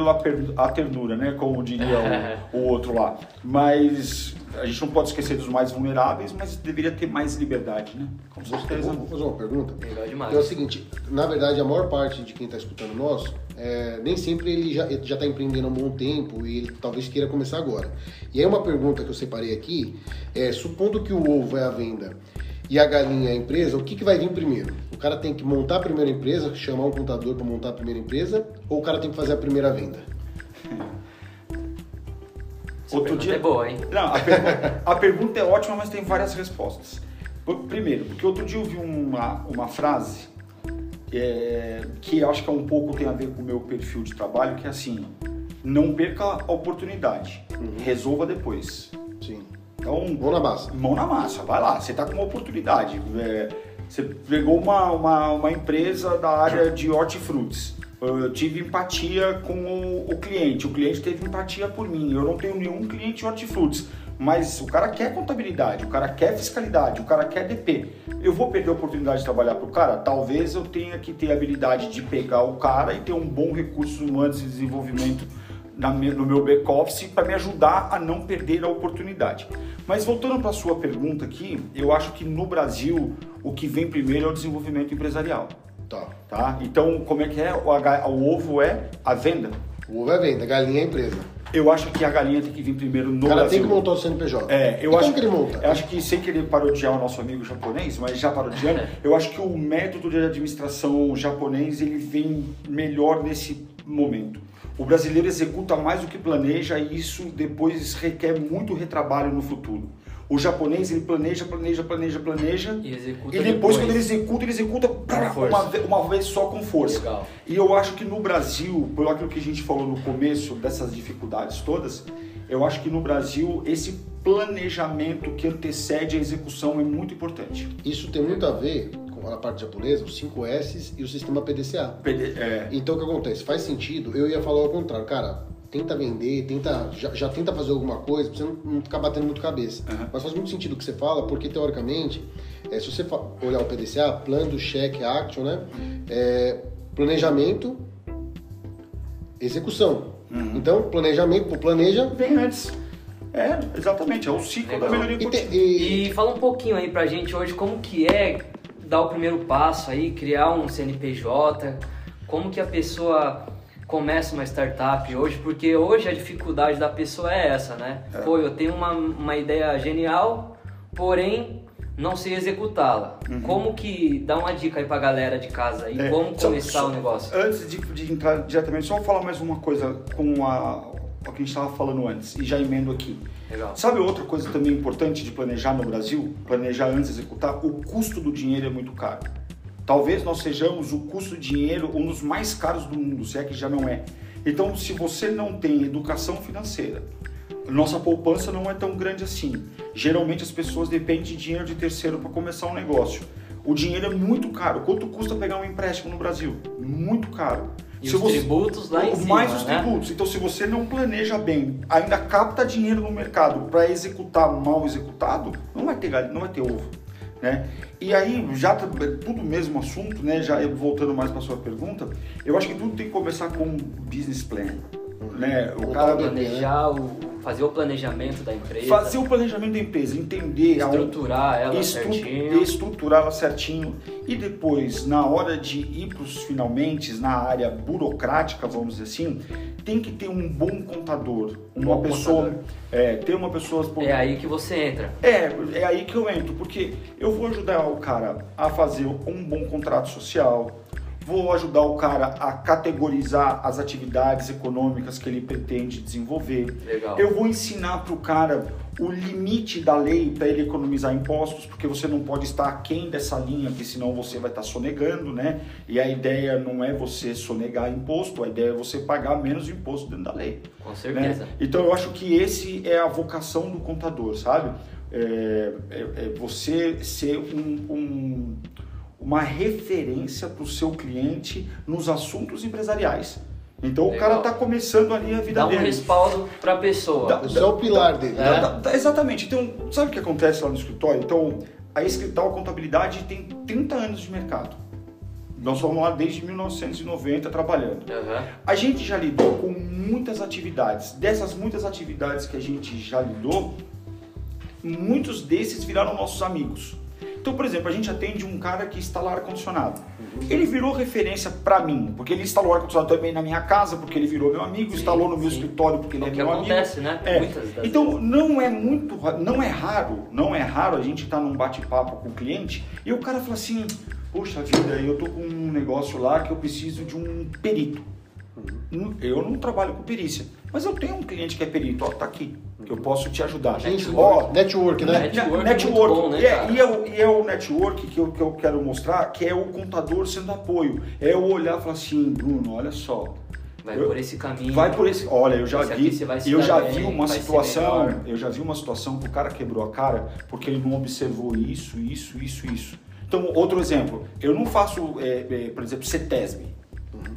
a 0.57 0.67
ternura, 0.69 1.15
né? 1.15 1.31
Como 1.31 1.63
diria 1.63 2.41
o, 2.53 2.57
o, 2.59 2.67
outro 2.67 2.93
lá. 2.93 3.17
Mas 3.43 4.35
a 4.59 4.65
gente 4.65 4.81
não 4.81 4.89
pode 4.89 5.09
esquecer 5.09 5.37
dos 5.37 5.47
mais 5.47 5.71
vulneráveis, 5.71 6.31
mas 6.31 6.55
deveria 6.55 6.91
ter 6.91 7.07
mais 7.07 7.35
liberdade, 7.35 7.97
né? 7.97 8.07
Com 8.29 8.43
certeza. 8.43 8.91
Vou 8.91 9.07
fazer 9.07 9.23
uma 9.23 9.37
pergunta. 9.37 9.73
Legal 9.85 10.07
demais. 10.07 10.33
É 10.33 10.37
o 10.37 10.43
seguinte, 10.43 10.87
na 11.09 11.25
verdade, 11.25 11.59
a 11.59 11.63
maior 11.63 11.89
parte 11.89 12.23
de 12.23 12.33
quem 12.33 12.45
está 12.45 12.57
escutando 12.57 12.95
nós, 12.95 13.33
é, 13.57 13.99
nem 14.03 14.17
sempre 14.17 14.51
ele 14.51 14.73
já 14.73 14.87
está 14.87 15.25
empreendendo 15.25 15.67
há 15.67 15.69
um 15.69 15.73
bom 15.73 15.91
tempo 15.91 16.45
e 16.45 16.57
ele 16.57 16.71
talvez 16.81 17.07
queira 17.07 17.27
começar 17.27 17.57
agora. 17.57 17.91
E 18.33 18.39
aí 18.39 18.45
uma 18.45 18.63
pergunta 18.63 19.03
que 19.03 19.09
eu 19.09 19.13
separei 19.13 19.53
aqui 19.53 19.99
é, 20.33 20.51
supondo 20.51 21.03
que 21.03 21.13
o 21.13 21.29
ovo 21.29 21.57
é 21.57 21.63
a 21.63 21.69
venda 21.69 22.17
e 22.69 22.79
a 22.79 22.85
galinha 22.85 23.29
é 23.29 23.33
a 23.33 23.35
empresa, 23.35 23.75
o 23.75 23.83
que, 23.83 23.95
que 23.95 24.03
vai 24.03 24.17
vir 24.17 24.29
primeiro? 24.29 24.73
O 24.93 24.97
cara 24.97 25.17
tem 25.17 25.33
que 25.33 25.43
montar 25.43 25.75
a 25.75 25.79
primeira 25.81 26.09
empresa, 26.09 26.55
chamar 26.55 26.85
um 26.85 26.91
contador 26.91 27.35
para 27.35 27.43
montar 27.43 27.69
a 27.69 27.73
primeira 27.73 27.99
empresa, 27.99 28.47
ou 28.69 28.79
o 28.79 28.81
cara 28.81 28.97
tem 28.97 29.09
que 29.09 29.15
fazer 29.15 29.33
a 29.33 29.37
primeira 29.37 29.73
venda? 29.73 29.99
Essa 32.91 32.99
Outro 32.99 33.15
dia 33.15 33.35
é 33.35 33.39
boa, 33.39 33.69
hein? 33.69 33.77
Não, 33.89 34.13
a, 34.13 34.19
pergunta, 34.19 34.81
a 34.85 34.95
pergunta 34.95 35.39
é 35.39 35.43
ótima, 35.43 35.77
mas 35.77 35.87
tem 35.87 36.03
várias 36.03 36.33
respostas. 36.33 36.99
Primeiro, 37.69 38.03
porque 38.03 38.25
outro 38.25 38.45
dia 38.45 38.59
eu 38.59 38.65
vi 38.65 38.75
uma, 38.75 39.45
uma 39.47 39.69
frase 39.69 40.27
é, 41.09 41.85
que 42.01 42.19
eu 42.19 42.29
acho 42.29 42.43
que 42.43 42.49
é 42.49 42.53
um 42.53 42.67
pouco 42.67 42.93
tem 42.93 43.07
a 43.07 43.13
ver 43.13 43.27
com 43.29 43.41
o 43.41 43.45
meu 43.45 43.61
perfil 43.61 44.03
de 44.03 44.13
trabalho, 44.13 44.57
que 44.57 44.67
é 44.67 44.69
assim: 44.69 45.05
não 45.63 45.93
perca 45.93 46.23
a 46.45 46.51
oportunidade, 46.51 47.41
uhum. 47.57 47.81
resolva 47.81 48.25
depois. 48.25 48.91
Sim. 49.21 49.41
Então, 49.79 50.05
mão 50.19 50.31
na 50.31 50.39
massa. 50.41 50.73
Mão 50.73 50.93
na 50.93 51.07
massa, 51.07 51.43
vai 51.43 51.61
lá, 51.61 51.79
você 51.79 51.91
está 51.91 52.05
com 52.05 52.11
uma 52.11 52.23
oportunidade. 52.23 53.01
É, 53.17 53.47
você 53.87 54.03
pegou 54.03 54.57
uma, 54.57 54.91
uma, 54.91 55.31
uma, 55.31 55.51
empresa 55.51 56.17
da 56.17 56.29
área 56.29 56.69
de 56.71 56.91
hortifrutis. 56.91 57.73
Eu 58.01 58.33
tive 58.33 58.61
empatia 58.61 59.43
com 59.45 59.53
o, 59.53 60.11
o, 60.11 60.17
cliente, 60.17 60.65
o 60.65 60.71
cliente 60.71 61.01
teve 61.01 61.23
empatia 61.23 61.67
por 61.67 61.87
mim. 61.87 62.11
Eu 62.11 62.23
não 62.23 62.35
tenho 62.35 62.55
nenhum 62.55 62.87
cliente 62.87 63.23
hortifrutis, 63.23 63.89
mas 64.17 64.59
o 64.59 64.65
cara 64.65 64.89
quer 64.89 65.13
contabilidade, 65.13 65.85
o 65.85 65.87
cara 65.87 66.09
quer 66.09 66.35
fiscalidade, 66.35 66.99
o 66.99 67.03
cara 67.03 67.25
quer 67.25 67.47
DP. 67.47 67.89
Eu 68.23 68.33
vou 68.33 68.49
perder 68.49 68.69
a 68.69 68.73
oportunidade 68.73 69.19
de 69.19 69.23
trabalhar 69.23 69.53
para 69.53 69.65
o 69.65 69.69
cara? 69.69 69.97
Talvez 69.97 70.55
eu 70.55 70.63
tenha 70.63 70.97
que 70.97 71.13
ter 71.13 71.29
a 71.29 71.35
habilidade 71.35 71.91
de 71.91 72.01
pegar 72.01 72.41
o 72.41 72.55
cara 72.55 72.95
e 72.95 73.01
ter 73.01 73.13
um 73.13 73.23
bom 73.23 73.53
recurso 73.53 74.03
humano 74.03 74.33
de 74.33 74.41
desenvolvimento 74.41 75.23
no 75.77 76.25
meu 76.25 76.43
back-office 76.43 77.03
para 77.03 77.27
me 77.27 77.35
ajudar 77.35 77.89
a 77.91 77.99
não 77.99 78.21
perder 78.21 78.63
a 78.63 78.67
oportunidade. 78.67 79.47
Mas 79.85 80.05
voltando 80.05 80.39
para 80.39 80.49
a 80.49 80.53
sua 80.53 80.75
pergunta 80.75 81.25
aqui, 81.25 81.59
eu 81.75 81.91
acho 81.91 82.13
que 82.13 82.25
no 82.25 82.47
Brasil 82.47 83.15
o 83.43 83.53
que 83.53 83.67
vem 83.67 83.87
primeiro 83.87 84.25
é 84.25 84.29
o 84.29 84.33
desenvolvimento 84.33 84.91
empresarial. 84.91 85.49
Tá. 85.91 86.07
tá? 86.29 86.59
Então, 86.61 87.01
como 87.05 87.21
é 87.21 87.27
que 87.27 87.41
é? 87.41 87.53
O, 87.53 87.67
o 87.67 88.33
ovo 88.33 88.61
é 88.61 88.89
a 89.03 89.13
venda. 89.13 89.49
O 89.89 90.01
ovo 90.01 90.11
é 90.11 90.15
a 90.15 90.19
venda, 90.19 90.43
a 90.45 90.47
galinha 90.47 90.79
é 90.79 90.83
a 90.83 90.87
empresa. 90.87 91.17
Eu 91.53 91.69
acho 91.69 91.91
que 91.91 92.05
a 92.05 92.09
galinha 92.09 92.41
tem 92.41 92.53
que 92.53 92.61
vir 92.61 92.73
primeiro 92.75 93.11
no 93.11 93.27
Brasil. 93.27 93.49
tem 93.49 93.61
que 93.61 93.67
montar 93.67 93.91
o 93.91 93.97
CNPJ. 93.97 94.45
É, 94.49 94.79
eu 94.81 94.93
e 94.93 94.95
acho 94.95 95.03
como 95.03 95.13
que 95.13 95.19
ele 95.19 95.27
monta? 95.27 95.59
Eu 95.61 95.69
acho 95.69 95.85
que 95.87 96.01
sem 96.01 96.21
querer 96.21 96.43
parodiar 96.43 96.95
o 96.95 96.97
nosso 96.97 97.19
amigo 97.19 97.43
japonês, 97.43 97.97
mas 97.97 98.17
já 98.17 98.31
parodiando, 98.31 98.81
eu 99.03 99.13
acho 99.13 99.31
que 99.31 99.41
o 99.41 99.57
método 99.57 100.09
de 100.09 100.17
administração 100.17 101.13
japonês 101.13 101.81
ele 101.81 101.97
vem 101.97 102.45
melhor 102.69 103.21
nesse 103.21 103.67
momento. 103.85 104.39
O 104.77 104.85
brasileiro 104.85 105.27
executa 105.27 105.75
mais 105.75 105.99
do 105.99 106.07
que 106.07 106.17
planeja 106.17 106.79
e 106.79 106.95
isso 106.95 107.25
depois 107.25 107.95
requer 107.95 108.39
muito 108.39 108.73
retrabalho 108.73 109.33
no 109.33 109.41
futuro. 109.41 109.89
O 110.31 110.39
japonês 110.39 110.89
ele 110.91 111.01
planeja, 111.01 111.43
planeja, 111.43 111.83
planeja, 111.83 112.17
planeja 112.17 112.79
e, 112.81 112.95
executa 112.95 113.35
e 113.35 113.39
depois, 113.39 113.53
depois, 113.53 113.77
quando 113.77 113.89
ele 113.89 113.99
executa, 113.99 114.43
ele 114.45 114.51
executa 114.53 114.89
uma, 114.89 115.97
uma 115.99 116.07
vez 116.09 116.23
só 116.23 116.45
com 116.45 116.63
força. 116.63 116.99
Legal. 116.99 117.27
E 117.45 117.53
eu 117.53 117.75
acho 117.75 117.95
que 117.95 118.05
no 118.05 118.17
Brasil, 118.21 118.89
por 118.95 119.09
aquilo 119.09 119.27
que 119.27 119.39
a 119.39 119.41
gente 119.41 119.61
falou 119.61 119.85
no 119.85 120.01
começo 120.03 120.55
dessas 120.55 120.95
dificuldades 120.95 121.59
todas, 121.59 122.05
eu 122.47 122.65
acho 122.65 122.81
que 122.81 122.89
no 122.89 123.01
Brasil 123.01 123.61
esse 123.65 123.99
planejamento 124.23 125.31
que 125.31 125.49
antecede 125.49 126.15
a 126.15 126.19
execução 126.21 126.79
é 126.79 126.83
muito 126.83 127.13
importante. 127.13 127.67
Isso 127.83 128.09
tem 128.09 128.21
muito 128.21 128.45
a 128.45 128.51
ver 128.51 128.91
na 129.21 129.35
parte 129.35 129.61
japonesa, 129.61 130.05
os 130.05 130.15
5 130.15 130.45
S 130.45 130.93
e 130.97 131.03
o 131.03 131.07
sistema 131.09 131.41
PDCA. 131.41 131.89
PD, 132.01 132.39
é. 132.39 132.69
Então 132.71 132.95
o 132.95 132.97
que 132.97 133.03
acontece? 133.03 133.43
Faz 133.43 133.63
sentido, 133.63 134.17
eu 134.17 134.29
ia 134.29 134.41
falar 134.41 134.61
ao 134.61 134.69
contrário, 134.69 135.05
cara, 135.05 135.45
tenta 135.71 135.95
vender, 135.95 136.45
tenta, 136.45 136.89
já, 136.91 137.13
já 137.13 137.29
tenta 137.29 137.53
fazer 137.53 137.71
alguma 137.71 137.97
coisa 137.97 138.29
pra 138.29 138.37
você 138.37 138.43
não, 138.43 138.73
não 138.73 138.81
ficar 138.81 138.99
batendo 138.99 139.23
muito 139.23 139.41
cabeça. 139.41 139.83
Uhum. 139.89 140.07
Mas 140.11 140.21
faz 140.21 140.35
muito 140.35 140.49
sentido 140.49 140.73
o 140.73 140.75
que 140.75 140.83
você 140.83 140.93
fala, 140.93 141.25
porque 141.25 141.47
teoricamente, 141.47 142.21
é, 142.69 142.79
se 142.79 142.91
você 142.91 143.05
olhar 143.41 143.61
o 143.61 143.65
PDCA, 143.65 144.11
plano, 144.25 144.59
cheque, 144.59 145.01
action, 145.01 145.43
né? 145.43 145.65
É, 146.09 146.59
planejamento, 146.93 147.77
execução. 149.39 150.15
Uhum. 150.29 150.57
Então, 150.57 150.83
planejamento, 150.83 151.57
planeja. 151.57 152.07
Vem 152.07 152.35
antes. 152.35 152.71
É, 153.33 153.57
exatamente, 153.77 154.27
é 154.27 154.31
o 154.31 154.41
ciclo 154.41 154.73
Legal. 154.73 154.89
da 154.89 154.97
melhoria 154.97 155.25
contínua. 155.25 155.55
E, 155.55 156.09
e 156.09 156.13
fala 156.13 156.31
um 156.31 156.37
pouquinho 156.37 156.75
aí 156.75 156.91
pra 156.91 157.05
gente 157.05 157.33
hoje 157.33 157.53
como 157.53 157.79
que 157.79 158.05
é 158.05 158.39
dar 158.85 158.99
o 158.99 159.07
primeiro 159.07 159.39
passo 159.45 159.89
aí, 159.89 160.11
criar 160.11 160.51
um 160.51 160.67
CNPJ, 160.67 161.77
como 162.27 162.49
que 162.49 162.59
a 162.59 162.65
pessoa 162.65 163.45
começa 163.91 164.33
uma 164.33 164.45
startup 164.45 165.13
hoje, 165.13 165.37
porque 165.43 165.75
hoje 165.75 166.07
a 166.07 166.13
dificuldade 166.13 166.79
da 166.79 166.87
pessoa 166.87 167.31
é 167.31 167.49
essa, 167.49 167.75
né? 167.75 168.03
É. 168.13 168.19
Pô, 168.19 168.37
eu 168.37 168.55
tenho 168.55 168.73
uma, 168.73 168.93
uma 168.93 169.35
ideia 169.35 169.77
genial, 169.77 170.57
porém 170.95 171.65
não 171.97 172.15
sei 172.15 172.33
executá-la. 172.33 173.19
Uhum. 173.29 173.41
Como 173.41 173.73
que 173.73 174.19
dá 174.19 174.37
uma 174.37 174.53
dica 174.53 174.79
aí 174.79 174.85
pra 174.85 174.97
galera 174.97 175.37
de 175.37 175.49
casa 175.49 175.91
e 175.91 175.99
é, 175.99 176.09
como 176.09 176.33
começar 176.33 176.79
só, 176.79 176.87
o 176.87 176.89
negócio? 176.89 177.37
Antes 177.37 177.69
de, 177.69 177.77
de, 177.77 178.13
entrar 178.13 178.37
diretamente, 178.43 178.87
só 178.87 178.95
vou 178.95 179.03
falar 179.03 179.23
mais 179.23 179.41
uma 179.41 179.57
coisa 179.57 180.01
com 180.15 180.45
a, 180.45 180.77
o 180.77 181.23
que 181.23 181.29
a 181.29 181.37
gente 181.39 181.49
estava 181.49 181.69
falando 181.75 182.07
antes 182.07 182.35
e 182.37 182.45
já 182.45 182.57
emendo 182.57 182.91
aqui. 182.91 183.19
Legal. 183.51 183.75
Sabe 183.75 183.99
outra 183.99 184.23
coisa 184.23 184.49
também 184.49 184.71
importante 184.71 185.21
de 185.21 185.31
planejar 185.31 185.73
no 185.73 185.83
Brasil? 185.83 186.33
Planejar 186.47 186.87
antes 186.87 187.13
de 187.13 187.19
executar? 187.19 187.57
O 187.57 187.83
custo 187.83 188.21
do 188.21 188.31
dinheiro 188.31 188.67
é 188.67 188.69
muito 188.69 188.93
caro. 188.93 189.19
Talvez 189.91 190.23
nós 190.23 190.37
sejamos 190.37 190.93
o 190.93 190.99
custo 190.99 191.31
do 191.31 191.37
dinheiro 191.37 191.91
um 191.93 192.05
dos 192.05 192.21
mais 192.21 192.53
caros 192.53 192.85
do 192.85 192.97
mundo, 192.97 193.25
se 193.25 193.37
é 193.37 193.43
que 193.43 193.53
já 193.53 193.67
não 193.67 193.89
é. 193.89 194.05
Então, 194.45 194.73
se 194.73 194.93
você 194.93 195.27
não 195.27 195.59
tem 195.59 195.83
educação 195.83 196.37
financeira, 196.37 197.03
nossa 197.67 197.99
poupança 197.99 198.53
não 198.53 198.71
é 198.71 198.73
tão 198.73 198.95
grande 198.95 199.25
assim. 199.25 199.65
Geralmente 199.93 200.43
as 200.43 200.49
pessoas 200.49 200.87
dependem 200.87 201.23
de 201.23 201.35
dinheiro 201.35 201.65
de 201.65 201.75
terceiro 201.75 202.19
para 202.19 202.29
começar 202.29 202.67
um 202.67 202.73
negócio. 202.73 203.21
O 203.65 203.73
dinheiro 203.73 204.05
é 204.05 204.15
muito 204.15 204.47
caro. 204.51 204.79
Quanto 204.85 205.07
custa 205.07 205.35
pegar 205.35 205.59
um 205.59 205.65
empréstimo 205.65 206.09
no 206.09 206.17
Brasil? 206.17 206.55
Muito 206.79 207.27
caro. 207.27 207.71
E 208.01 208.07
se 208.07 208.15
os 208.15 208.21
você, 208.21 208.37
tributos 208.37 208.89
lá 208.89 209.05
em 209.05 209.13
cima, 209.13 209.35
Mais 209.35 209.53
os 209.53 209.65
né? 209.65 209.77
tributos. 209.77 210.09
Então, 210.09 210.25
se 210.25 210.37
você 210.37 210.65
não 210.65 210.85
planeja 210.85 211.37
bem, 211.37 211.81
ainda 211.89 212.17
capta 212.17 212.65
dinheiro 212.65 213.01
no 213.01 213.11
mercado 213.11 213.69
para 213.69 213.91
executar 213.91 214.53
mal 214.53 214.85
executado, 214.85 215.51
não 215.75 215.85
vai 215.85 215.97
ter 215.97 216.07
galho, 216.07 216.33
não 216.33 216.39
vai 216.39 216.49
ter 216.49 216.61
ovo. 216.61 216.89
Né? 217.41 217.67
E 217.99 218.13
aí, 218.13 218.47
já 218.53 218.75
tudo 218.75 219.41
mesmo 219.41 219.79
assunto, 219.79 220.23
né? 220.23 220.41
já 220.41 220.65
voltando 220.67 221.13
mais 221.13 221.31
para 221.31 221.41
sua 221.41 221.57
pergunta, 221.57 222.07
eu 222.45 222.57
acho 222.57 222.67
que 222.67 222.75
tudo 222.75 222.95
tem 222.95 223.07
que 223.07 223.11
começar 223.11 223.49
com 223.49 223.63
um 223.63 223.77
business 223.77 224.43
plan. 224.43 224.75
Né? 225.37 225.73
O 225.77 225.87
cara? 225.87 226.15
Planejar, 226.15 226.89
o, 226.89 227.30
fazer 227.41 227.63
o 227.63 227.69
planejamento 227.69 228.43
da 228.43 228.53
empresa, 228.53 228.87
fazer 228.87 229.17
o 229.17 229.23
planejamento 229.23 229.73
da 229.73 229.79
empresa, 229.79 230.17
entender 230.17 230.77
estruturar 230.77 231.59
ela 231.59 231.83
certinho. 231.83 232.61
estruturá-la 232.61 233.31
certinho 233.31 233.95
e 234.27 234.35
depois, 234.35 235.05
na 235.05 235.25
hora 235.25 235.57
de 235.57 235.79
ir 235.79 236.07
para 236.07 236.23
os 236.23 236.43
finalmente, 236.43 237.13
na 237.13 237.35
área 237.35 237.69
burocrática, 237.69 238.67
vamos 238.67 238.97
dizer 238.97 239.03
assim, 239.03 239.41
tem 239.83 239.99
que 239.99 240.11
ter 240.11 240.29
um 240.29 240.47
bom 240.47 240.83
contador, 240.83 241.57
uma 241.75 241.95
Bom 241.95 242.01
pessoa, 242.03 242.43
contador. 242.43 242.63
é, 242.91 243.15
ter 243.15 243.35
uma 243.35 243.49
pessoa 243.49 243.91
É 244.03 244.11
aí 244.13 244.37
que 244.37 244.45
você 244.47 244.75
entra. 244.85 245.13
é, 245.23 245.51
é 245.79 245.83
aí 245.83 246.05
que 246.05 246.15
eu 246.15 246.29
entro, 246.29 246.53
porque 246.53 246.93
eu 247.19 247.31
vou 247.31 247.47
ajudar 247.47 247.87
o 247.87 247.97
cara 247.97 248.45
a 248.57 248.69
fazer 248.69 249.05
um 249.07 249.43
bom 249.43 249.65
contrato 249.65 250.09
social, 250.09 250.80
vou 251.25 251.51
ajudar 251.53 251.81
o 251.81 251.95
cara 251.95 252.25
a 252.27 252.51
categorizar 252.53 253.61
as 253.65 253.79
atividades 253.79 254.49
econômicas 254.49 255.17
que 255.17 255.29
ele 255.29 255.41
pretende 255.41 256.01
desenvolver. 256.01 256.75
Legal. 256.85 257.17
Eu 257.19 257.33
vou 257.35 257.47
ensinar 257.47 257.99
para 257.99 258.13
o 258.13 258.17
cara 258.17 258.67
o 258.99 259.09
limite 259.11 259.79
da 259.81 259.95
lei 259.95 260.31
para 260.31 260.47
ele 260.47 260.63
economizar 260.63 261.13
impostos, 261.13 261.65
porque 261.65 261.87
você 261.87 262.07
não 262.07 262.19
pode 262.21 262.45
estar 262.45 262.65
aquém 262.67 263.09
dessa 263.09 263.37
linha, 263.39 263.69
porque 263.69 263.85
senão 263.85 264.13
você 264.13 264.37
vai 264.39 264.49
estar 264.51 264.63
sonegando, 264.63 265.31
né? 265.31 265.61
E 265.87 265.99
a 265.99 266.09
ideia 266.09 266.59
não 266.59 266.83
é 266.83 266.91
você 266.91 267.33
sonegar 267.33 267.89
imposto, 267.89 268.43
a 268.43 268.47
ideia 268.47 268.69
é 268.69 268.73
você 268.73 268.99
pagar 268.99 269.41
menos 269.41 269.69
imposto 269.69 270.09
dentro 270.09 270.25
da 270.25 270.33
lei. 270.33 270.61
Com 270.83 270.89
né? 270.89 270.95
certeza. 270.95 271.47
Então 271.59 271.85
eu 271.85 271.93
acho 271.93 272.09
que 272.09 272.33
esse 272.35 272.87
é 272.87 272.99
a 272.99 273.07
vocação 273.07 273.69
do 273.69 273.79
contador, 273.79 274.35
sabe? 274.35 274.75
É, 275.11 275.73
é- 275.89 275.99
é 276.25 276.33
você 276.37 277.03
ser 277.03 277.37
um- 277.37 277.85
um- 277.93 278.55
uma 279.21 279.39
referência 279.41 280.49
para 280.49 280.63
o 280.63 280.67
seu 280.67 280.91
cliente 280.91 281.69
nos 281.85 282.09
assuntos 282.09 282.65
empresariais. 282.65 283.39
Então 283.83 284.07
o 284.07 284.11
Legal. 284.11 284.29
cara 284.29 284.37
está 284.39 284.53
começando 284.53 285.13
ali 285.13 285.33
a 285.33 285.39
vida 285.41 285.61
Dá 285.61 285.65
um 285.67 285.69
dele. 285.69 285.85
respaldo 285.85 286.49
pra 286.59 286.75
pessoa. 286.77 287.27
Dá- 287.29 287.41
Esse 287.45 287.57
é 287.57 287.63
o 287.65 287.73
pilar 287.77 288.17
dele. 288.17 288.35
É. 288.37 288.43
né? 288.43 288.59
Dá- 288.61 288.69
dá- 288.79 288.93
exatamente. 288.93 289.45
Então, 289.45 289.91
sabe 289.91 290.09
o 290.09 290.11
que 290.13 290.19
acontece 290.19 290.63
lá 290.63 290.69
no 290.69 290.75
escritório? 290.75 291.21
Então, 291.23 291.59
a 291.95 292.03
Escrital 292.03 292.51
Contabilidade 292.53 293.23
tem 293.23 293.43
30 293.65 293.95
anos 293.95 294.19
de 294.21 294.31
mercado. 294.31 294.75
Nós 295.59 295.77
somos 295.79 295.97
lá 296.01 296.11
desde 296.11 296.43
1990 296.45 297.49
trabalhando. 297.49 298.03
Aham. 298.11 298.43
A 298.65 298.75
gente 298.75 299.03
já 299.03 299.17
lidou 299.17 299.57
com 299.59 299.69
muitas 299.71 300.41
atividades. 300.41 301.13
Dessas 301.13 301.53
muitas 301.53 301.83
atividades 301.85 302.45
que 302.47 302.57
a 302.57 302.59
gente 302.59 302.97
já 302.99 303.21
lidou, 303.21 303.75
muitos 304.83 305.41
desses 305.43 305.83
viraram 305.83 306.15
nossos 306.15 306.41
amigos. 306.41 306.95
Então, 307.41 307.55
por 307.55 307.65
exemplo, 307.65 307.87
a 307.89 307.91
gente 307.91 308.07
atende 308.09 308.45
um 308.45 308.59
cara 308.59 308.85
que 308.85 308.99
instala 308.99 309.31
ar-condicionado. 309.31 309.99
Ele 310.47 310.63
virou 310.65 310.93
referência 310.93 311.49
para 311.49 311.83
mim, 311.83 312.13
porque 312.15 312.33
ele 312.33 312.43
instalou 312.43 312.71
ar-condicionado 312.73 313.13
também 313.15 313.33
na 313.33 313.41
minha 313.41 313.59
casa, 313.61 313.97
porque 313.97 314.17
ele 314.17 314.27
virou 314.27 314.51
meu 314.51 314.61
amigo, 314.61 314.91
Sim, 314.91 314.97
instalou 314.97 315.27
no 315.27 315.35
meu 315.35 315.49
sim. 315.49 315.55
escritório, 315.57 315.99
porque 315.99 316.17
ele 316.17 316.25
É 316.25 316.27
é 316.29 316.31
meu 316.31 316.51
acontece, 316.51 316.99
amigo. 316.99 317.13
né? 317.15 317.21
É. 317.25 317.39
Muitas 317.39 317.63
Então, 317.83 318.05
vezes. 318.11 318.21
não 318.21 318.61
é 318.61 318.69
muito, 318.69 319.17
não 319.39 319.61
é 319.61 319.67
raro, 319.67 320.27
não 320.31 320.53
é 320.55 320.61
raro 320.61 320.97
a 320.97 321.01
gente 321.01 321.23
estar 321.23 321.39
num 321.39 321.53
bate-papo 321.53 322.17
com 322.17 322.29
o 322.29 322.31
cliente 322.31 322.83
e 323.03 323.11
o 323.11 323.17
cara 323.17 323.39
fala 323.39 323.55
assim: 323.55 323.87
Poxa 324.31 324.61
vida, 324.61 324.93
eu 325.01 325.17
tô 325.17 325.25
com 325.25 325.41
um 325.41 325.71
negócio 325.71 326.19
lá 326.19 326.41
que 326.41 326.51
eu 326.51 326.55
preciso 326.57 327.03
de 327.03 327.17
um 327.17 327.47
perito. 327.61 328.03
Eu 329.21 329.41
não 329.41 329.55
trabalho 329.55 329.93
com 329.93 330.03
perícia, 330.03 330.45
mas 330.71 330.83
eu 330.85 330.93
tenho 330.93 331.15
um 331.15 331.23
cliente 331.23 331.55
que 331.55 331.63
é 331.63 331.65
perito, 331.65 332.03
ó, 332.03 332.09
tá 332.09 332.25
aqui, 332.25 332.55
eu 332.89 332.97
posso 332.97 333.29
te 333.29 333.41
ajudar. 333.43 333.79
Gente, 333.79 334.09
Ó, 334.13 334.51
network, 334.51 335.05
né? 335.05 335.19
Net- 335.19 335.35
Network 335.37 335.63
Network, 335.63 336.13
é 336.17 336.21
bom, 336.21 336.29
né, 336.29 336.41
E 336.41 336.45
é- 336.45 336.71
e, 336.71 336.79
é, 336.79 336.85
o- 336.85 337.07
e 337.07 337.21
é 337.21 337.27
o 337.27 337.43
network 337.43 338.07
que 338.07 338.17
eu, 338.17 338.31
que 338.31 338.41
eu 338.41 338.51
quero 338.53 338.81
mostrar, 338.83 339.25
que 339.31 339.45
é 339.45 339.53
o 339.53 339.65
contador 339.65 340.27
sendo 340.27 340.51
apoio. 340.51 341.01
É 341.21 341.33
eu 341.33 341.43
olhar 341.43 341.77
e 341.77 341.81
falar 341.81 341.93
assim, 341.93 342.31
Bruno, 342.31 342.73
olha 342.73 342.91
só. 342.91 343.33
Vai 343.83 343.97
eu- 343.99 344.07
por 344.07 344.17
esse 344.17 344.37
caminho. 344.37 344.73
Vai 344.73 344.95
por 344.95 345.07
esse. 345.07 345.25
Olha, 345.27 345.55
eu 345.55 345.65
já 345.65 345.81
vi. 345.83 346.11
Eu 346.45 346.61
já 346.61 346.81
bem, 346.81 346.91
vi 346.91 347.03
uma 347.03 347.27
situação. 347.27 348.09
Eu 348.27 348.35
já 348.37 348.49
vi 348.49 348.61
uma 348.61 348.75
situação 348.75 349.17
que 349.17 349.27
o 349.27 349.31
cara 349.31 349.49
quebrou 349.49 349.83
a 349.83 349.89
cara 349.89 350.29
porque 350.49 350.69
ele 350.69 350.79
não 350.85 350.95
observou 350.95 351.55
isso, 351.55 351.97
isso, 351.99 352.37
isso, 352.37 352.67
isso. 352.67 352.99
Então, 353.27 353.49
outro 353.55 353.79
exemplo, 353.79 354.25
eu 354.41 354.53
não 354.53 354.65
faço, 354.65 355.15
é, 355.19 355.47
é, 355.49 355.71
por 355.73 355.81
exemplo, 355.83 356.05
CETESB. 356.05 356.65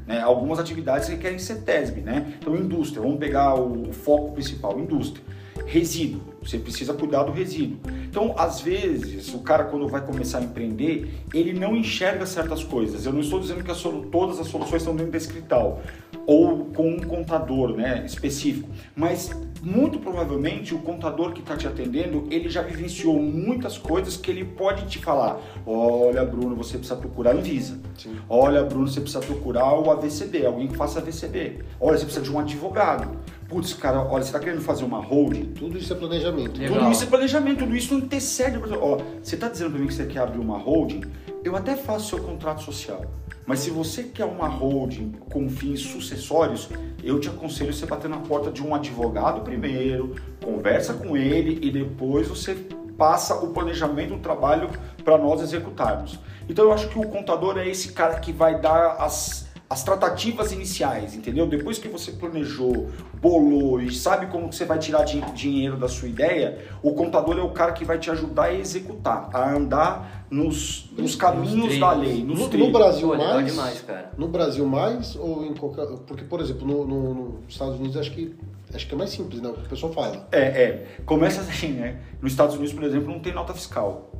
Né? 0.06 0.20
Algumas 0.20 0.58
atividades 0.58 1.08
requerem 1.08 1.38
CETESB, 1.38 2.00
né? 2.00 2.34
Então, 2.40 2.54
indústria, 2.56 3.02
vamos 3.02 3.18
pegar 3.18 3.54
o 3.54 3.92
foco 3.92 4.32
principal, 4.32 4.78
indústria. 4.78 5.24
Resíduo, 5.66 6.20
você 6.42 6.58
precisa 6.58 6.92
cuidar 6.92 7.22
do 7.22 7.32
resíduo. 7.32 7.78
Então, 8.04 8.34
às 8.36 8.60
vezes, 8.60 9.32
o 9.32 9.38
cara 9.38 9.64
quando 9.64 9.88
vai 9.88 10.04
começar 10.04 10.38
a 10.38 10.42
empreender, 10.42 11.08
ele 11.32 11.52
não 11.52 11.74
enxerga 11.76 12.26
certas 12.26 12.62
coisas. 12.62 13.06
Eu 13.06 13.12
não 13.12 13.20
estou 13.20 13.40
dizendo 13.40 13.62
que 13.64 13.70
a 13.70 13.74
solu- 13.74 14.06
todas 14.10 14.38
as 14.38 14.48
soluções 14.48 14.82
estão 14.82 14.94
dentro 14.94 15.12
da 15.12 15.18
escrital 15.18 15.80
ou 16.26 16.66
com 16.66 16.88
um 16.88 17.00
contador, 17.00 17.76
né, 17.76 18.02
específico, 18.06 18.68
mas 18.94 19.30
muito 19.62 19.98
provavelmente 19.98 20.74
o 20.74 20.78
contador 20.78 21.32
que 21.32 21.40
está 21.40 21.56
te 21.56 21.66
atendendo, 21.66 22.26
ele 22.30 22.48
já 22.48 22.60
vivenciou 22.62 23.20
muitas 23.20 23.78
coisas 23.78 24.16
que 24.16 24.30
ele 24.30 24.44
pode 24.44 24.86
te 24.86 24.98
falar. 24.98 25.40
Olha, 25.66 26.24
Bruno, 26.24 26.54
você 26.54 26.76
precisa 26.76 26.96
procurar 26.96 27.30
a 27.30 27.34
Anvisa. 27.34 27.78
Sim. 27.96 28.16
Olha, 28.28 28.62
Bruno, 28.62 28.86
você 28.86 29.00
precisa 29.00 29.24
procurar 29.24 29.78
o 29.78 29.90
AVCB, 29.90 30.44
alguém 30.44 30.68
que 30.68 30.76
faça 30.76 30.98
AVCB. 30.98 31.60
Olha, 31.80 31.96
você 31.96 32.04
precisa 32.04 32.24
de 32.24 32.30
um 32.30 32.38
advogado. 32.38 33.16
Putz, 33.48 33.74
cara, 33.74 34.00
olha, 34.00 34.22
você 34.22 34.28
está 34.28 34.38
querendo 34.38 34.60
fazer 34.60 34.84
uma 34.84 34.98
holding? 34.98 35.52
Tudo 35.52 35.78
isso 35.78 35.92
é 35.92 35.96
planejamento. 35.96 36.58
Legal. 36.58 36.78
Tudo 36.78 36.92
isso 36.92 37.04
é 37.04 37.06
planejamento, 37.06 37.58
tudo 37.58 37.76
isso 37.76 37.94
antecede. 37.94 38.58
Ó, 38.80 38.98
você 39.22 39.34
está 39.34 39.48
dizendo 39.48 39.70
para 39.70 39.80
mim 39.80 39.86
que 39.86 39.94
você 39.94 40.06
quer 40.06 40.20
abrir 40.20 40.40
uma 40.40 40.58
holding? 40.58 41.02
Eu 41.44 41.54
até 41.54 41.76
faço 41.76 42.08
seu 42.08 42.20
contrato 42.24 42.62
social. 42.62 43.02
Mas 43.44 43.58
se 43.58 43.68
você 43.68 44.04
quer 44.04 44.24
uma 44.24 44.48
holding 44.48 45.12
com 45.30 45.46
fins 45.50 45.80
sucessórios, 45.82 46.70
eu 47.02 47.20
te 47.20 47.28
aconselho 47.28 47.70
você 47.70 47.84
bater 47.84 48.08
na 48.08 48.16
porta 48.16 48.50
de 48.50 48.62
um 48.62 48.74
advogado 48.74 49.42
primeiro, 49.42 50.14
conversa 50.42 50.94
com 50.94 51.14
ele 51.14 51.58
e 51.60 51.70
depois 51.70 52.28
você 52.28 52.54
passa 52.96 53.34
o 53.34 53.48
planejamento 53.48 54.14
do 54.14 54.20
trabalho 54.20 54.70
para 55.04 55.18
nós 55.18 55.42
executarmos. 55.42 56.18
Então 56.48 56.64
eu 56.64 56.72
acho 56.72 56.88
que 56.88 56.98
o 56.98 57.06
contador 57.06 57.58
é 57.58 57.68
esse 57.68 57.92
cara 57.92 58.18
que 58.20 58.32
vai 58.32 58.58
dar 58.58 58.92
as, 58.98 59.46
as 59.68 59.84
tratativas 59.84 60.52
iniciais, 60.52 61.14
entendeu? 61.14 61.46
Depois 61.46 61.76
que 61.76 61.88
você 61.88 62.12
planejou, 62.12 62.88
bolou 63.20 63.82
e 63.82 63.94
sabe 63.94 64.26
como 64.26 64.48
que 64.48 64.54
você 64.56 64.64
vai 64.64 64.78
tirar 64.78 65.04
din- 65.04 65.24
dinheiro 65.34 65.76
da 65.76 65.88
sua 65.88 66.08
ideia, 66.08 66.58
o 66.82 66.94
contador 66.94 67.36
é 67.36 67.42
o 67.42 67.50
cara 67.50 67.72
que 67.72 67.84
vai 67.84 67.98
te 67.98 68.10
ajudar 68.10 68.44
a 68.44 68.54
executar, 68.54 69.28
a 69.34 69.50
andar 69.50 70.23
nos, 70.34 70.90
nos 70.96 71.14
caminhos 71.14 71.52
trilhos. 71.52 71.78
da 71.80 71.92
lei, 71.92 72.24
nos 72.24 72.38
No, 72.40 72.58
no. 72.58 72.72
Brasil 72.72 73.08
Pô, 73.08 73.16
mais, 73.16 73.46
demais, 73.46 73.80
cara. 73.82 74.12
no 74.18 74.28
Brasil 74.28 74.66
mais 74.66 75.16
ou 75.16 75.44
em 75.46 75.54
qualquer, 75.54 75.86
porque 76.06 76.24
por 76.24 76.40
exemplo 76.40 76.66
no, 76.66 76.84
no- 76.86 77.14
nos 77.40 77.52
Estados 77.52 77.76
Unidos 77.78 77.96
acho 77.96 78.10
que 78.10 78.34
acho 78.74 78.88
que 78.88 78.94
é 78.94 78.98
mais 78.98 79.10
simples, 79.10 79.40
né? 79.40 79.48
O 79.48 79.52
que 79.54 79.66
o 79.66 79.68
pessoal 79.68 79.92
fala. 79.92 80.26
É, 80.32 80.40
é. 80.40 80.86
Começa 81.06 81.40
assim, 81.42 81.68
né? 81.68 82.00
Nos 82.20 82.32
Estados 82.32 82.56
Unidos, 82.56 82.74
por 82.74 82.82
exemplo, 82.82 83.08
não 83.12 83.20
tem 83.20 83.32
nota 83.32 83.54
fiscal. 83.54 84.10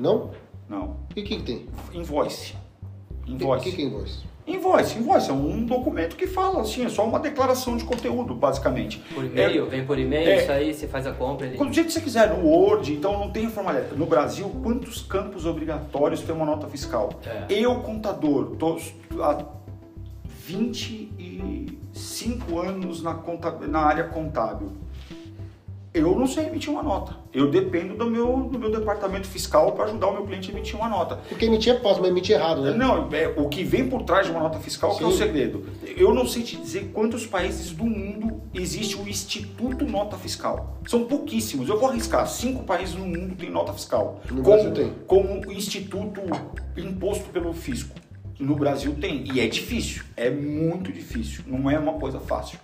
Não? 0.00 0.30
Não. 0.68 0.96
E 1.14 1.20
o 1.20 1.24
que, 1.24 1.36
que 1.36 1.42
tem? 1.42 1.66
Invoice. 1.92 2.54
O 3.26 3.30
Invoice. 3.32 3.64
que, 3.64 3.72
que 3.76 3.82
é 3.82 3.84
invoice? 3.86 4.30
Invoice, 4.46 4.98
invoice 4.98 5.30
é 5.30 5.32
um 5.32 5.64
documento 5.64 6.16
que 6.16 6.26
fala 6.26 6.62
assim, 6.62 6.84
é 6.84 6.88
só 6.88 7.06
uma 7.06 7.20
declaração 7.20 7.76
de 7.76 7.84
conteúdo, 7.84 8.34
basicamente. 8.34 8.98
Por 9.14 9.24
e-mail, 9.24 9.66
vem 9.68 9.86
por 9.86 9.96
e-mail, 9.98 10.28
É. 10.28 10.42
isso 10.42 10.50
aí, 10.50 10.74
você 10.74 10.88
faz 10.88 11.06
a 11.06 11.12
compra. 11.12 11.46
Ele... 11.46 11.56
Quando 11.56 11.68
do 11.70 11.74
jeito 11.74 11.86
que 11.86 11.92
você 11.92 12.00
quiser, 12.00 12.30
no 12.36 12.44
Word, 12.44 12.92
então 12.92 13.16
não 13.18 13.30
tem 13.30 13.48
formalidade. 13.48 13.94
No 13.96 14.06
Brasil, 14.06 14.48
quantos 14.62 15.02
campos 15.02 15.46
obrigatórios 15.46 16.20
tem 16.22 16.34
uma 16.34 16.44
nota 16.46 16.66
fiscal? 16.66 17.10
É. 17.24 17.44
Eu, 17.48 17.76
contador, 17.76 18.56
tô 18.56 18.76
há 19.20 19.44
25 20.46 22.58
anos 22.58 23.02
na, 23.02 23.14
conta, 23.14 23.50
na 23.66 23.80
área 23.80 24.04
contábil. 24.04 24.72
Eu 25.92 26.16
não 26.16 26.26
sei 26.26 26.46
emitir 26.46 26.70
uma 26.70 26.84
nota. 26.84 27.16
Eu 27.34 27.50
dependo 27.50 27.96
do 27.96 28.08
meu, 28.08 28.44
do 28.44 28.58
meu 28.58 28.70
departamento 28.70 29.26
fiscal 29.26 29.72
para 29.72 29.86
ajudar 29.86 30.06
o 30.06 30.12
meu 30.12 30.24
cliente 30.24 30.48
a 30.48 30.52
emitir 30.52 30.76
uma 30.76 30.88
nota. 30.88 31.16
Porque 31.28 31.46
emitir 31.46 31.74
é 31.74 31.80
fácil, 31.80 32.02
mas 32.02 32.12
emitir 32.12 32.36
errado, 32.36 32.62
né? 32.62 32.72
Não, 32.72 33.08
é, 33.12 33.26
o 33.36 33.48
que 33.48 33.64
vem 33.64 33.88
por 33.88 34.02
trás 34.02 34.26
de 34.26 34.32
uma 34.32 34.40
nota 34.40 34.60
fiscal 34.60 34.96
é 35.00 35.04
o 35.04 35.10
segredo. 35.10 35.66
Eu 35.96 36.14
não 36.14 36.26
sei 36.26 36.44
te 36.44 36.56
dizer 36.56 36.92
quantos 36.94 37.26
países 37.26 37.72
do 37.72 37.84
mundo 37.84 38.40
existe 38.54 38.96
o 38.96 39.08
Instituto 39.08 39.84
Nota 39.84 40.16
Fiscal. 40.16 40.78
São 40.86 41.06
pouquíssimos. 41.06 41.68
Eu 41.68 41.78
vou 41.78 41.88
arriscar. 41.88 42.24
Cinco 42.28 42.62
países 42.62 42.94
no 42.94 43.04
mundo 43.04 43.34
têm 43.34 43.50
nota 43.50 43.72
fiscal. 43.72 44.20
No 44.30 44.42
como, 44.42 44.56
Brasil 44.56 44.72
tem. 44.72 44.92
Como 45.08 45.48
o 45.48 45.52
Instituto 45.52 46.20
imposto 46.76 47.30
pelo 47.30 47.52
fisco. 47.52 47.96
No 48.38 48.54
Brasil 48.54 48.94
tem. 49.00 49.24
E 49.34 49.40
é 49.40 49.48
difícil. 49.48 50.04
É 50.16 50.30
muito 50.30 50.92
difícil. 50.92 51.42
Não 51.48 51.68
é 51.68 51.76
uma 51.78 51.94
coisa 51.94 52.20
fácil. 52.20 52.60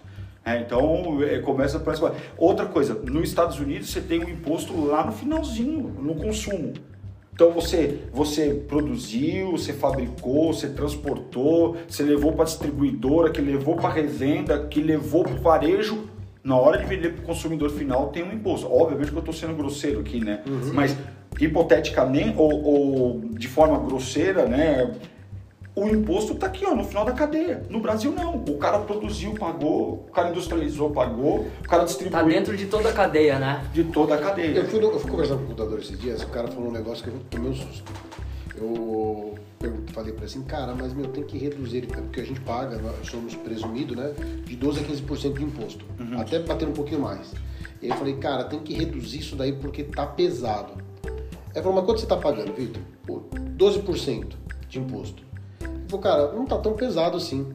É, 0.47 0.61
então, 0.61 1.19
é, 1.25 1.41
começa 1.41 1.81
por 1.81 1.93
essa 1.93 2.15
Outra 2.39 2.67
coisa, 2.67 2.95
nos 2.95 3.29
Estados 3.29 3.59
Unidos 3.59 3.91
você 3.91 4.01
tem 4.01 4.25
um 4.25 4.29
imposto 4.29 4.87
lá 4.87 5.05
no 5.05 5.11
finalzinho, 5.11 5.93
no 6.01 6.15
consumo. 6.15 6.73
Então 7.35 7.51
você, 7.51 7.99
você 8.13 8.55
produziu, 8.67 9.51
você 9.51 9.73
fabricou, 9.73 10.55
você 10.55 10.69
transportou, 10.69 11.77
você 11.87 12.05
levou 12.05 12.33
para 12.33 12.45
distribuidora, 12.45 13.31
que 13.31 13.41
levou 13.41 13.75
para 13.75 13.91
revenda, 13.91 14.67
que 14.69 14.81
levou 14.81 15.25
para 15.25 15.35
o 15.35 15.43
varejo. 15.43 16.09
Na 16.45 16.57
hora 16.57 16.79
de 16.79 16.85
vender 16.85 17.13
para 17.15 17.25
o 17.25 17.27
consumidor 17.27 17.69
final 17.71 18.09
tem 18.09 18.23
um 18.23 18.33
imposto. 18.33 18.73
Obviamente 18.73 19.11
que 19.11 19.17
eu 19.17 19.19
estou 19.19 19.35
sendo 19.35 19.55
grosseiro 19.55 19.99
aqui, 19.99 20.25
né? 20.25 20.43
Uhum. 20.47 20.73
Mas 20.73 20.97
hipoteticamente 21.41 22.35
ou, 22.39 22.65
ou 22.65 23.21
de 23.33 23.49
forma 23.49 23.79
grosseira, 23.81 24.47
né? 24.47 24.95
O 25.79 25.87
imposto 25.91 26.33
está 26.33 26.47
aqui, 26.47 26.65
ó, 26.65 26.75
no 26.75 26.83
final 26.83 27.05
da 27.05 27.13
cadeia. 27.13 27.63
No 27.69 27.81
Brasil 27.81 28.11
não. 28.11 28.37
O 28.37 28.57
cara 28.57 28.79
produziu, 28.79 29.35
pagou, 29.35 30.07
o 30.09 30.11
cara 30.11 30.31
industrializou, 30.31 30.89
pagou, 30.91 31.51
o 31.61 31.69
cara 31.69 31.85
distribuiu 31.85 32.19
Tá 32.19 32.23
dentro 32.27 32.57
de 32.57 32.65
toda 32.65 32.89
a 32.89 32.93
cadeia, 32.95 33.39
né? 33.39 33.63
de 33.75 33.85
toda 33.85 34.15
a 34.15 34.19
cadeia. 34.19 34.57
Eu 34.57 34.65
fui, 34.65 34.83
eu 34.83 34.99
fui 34.99 35.11
conversar 35.11 35.37
com 35.37 35.45
o 35.45 35.47
contador 35.49 35.79
esses 35.79 35.99
dias, 35.99 36.23
o 36.23 36.29
cara 36.29 36.49
falou 36.49 36.71
um 36.71 36.73
negócio 36.73 37.05
que 37.05 37.11
eu 37.11 37.21
tomei 37.31 37.51
um 37.51 37.55
susto. 37.55 37.93
Eu 38.57 39.35
perguntei, 39.59 39.95
falei 39.95 40.13
pra 40.13 40.25
ele 40.25 40.31
assim, 40.31 40.43
cara, 40.45 40.75
mas 40.75 40.95
meu, 40.95 41.09
tem 41.09 41.25
que 41.25 41.37
reduzir, 41.37 41.87
porque 41.87 42.21
a 42.21 42.25
gente 42.25 42.41
paga, 42.41 42.79
nós 42.79 42.95
somos 43.07 43.35
presumidos, 43.35 43.95
né, 43.95 44.15
de 44.47 44.57
12 44.57 44.81
a 44.81 44.83
15% 44.83 45.35
de 45.35 45.45
imposto, 45.45 45.85
até 46.19 46.39
bater 46.39 46.67
um 46.67 46.73
pouquinho 46.73 47.01
mais. 47.03 47.35
E 47.83 47.85
aí 47.85 47.91
eu 47.91 47.97
falei, 47.99 48.17
cara, 48.17 48.45
tem 48.45 48.61
que 48.61 48.73
reduzir 48.73 49.19
isso 49.19 49.37
daí 49.37 49.53
porque 49.53 49.83
tá 49.85 50.07
pesado. 50.07 50.73
Aí 51.05 51.13
ele 51.57 51.63
falou, 51.63 51.75
mas 51.75 51.85
quanto 51.85 52.01
você 52.01 52.07
tá 52.07 52.17
pagando, 52.17 52.55
Vitor? 52.55 52.81
Pô, 53.07 53.23
12% 53.59 54.33
de 54.71 54.79
imposto. 54.79 55.23
Falou, 55.89 56.03
cara, 56.03 56.33
não 56.33 56.47
tá 56.47 56.59
tão 56.59 56.73
pesado 56.75 57.17
assim. 57.17 57.47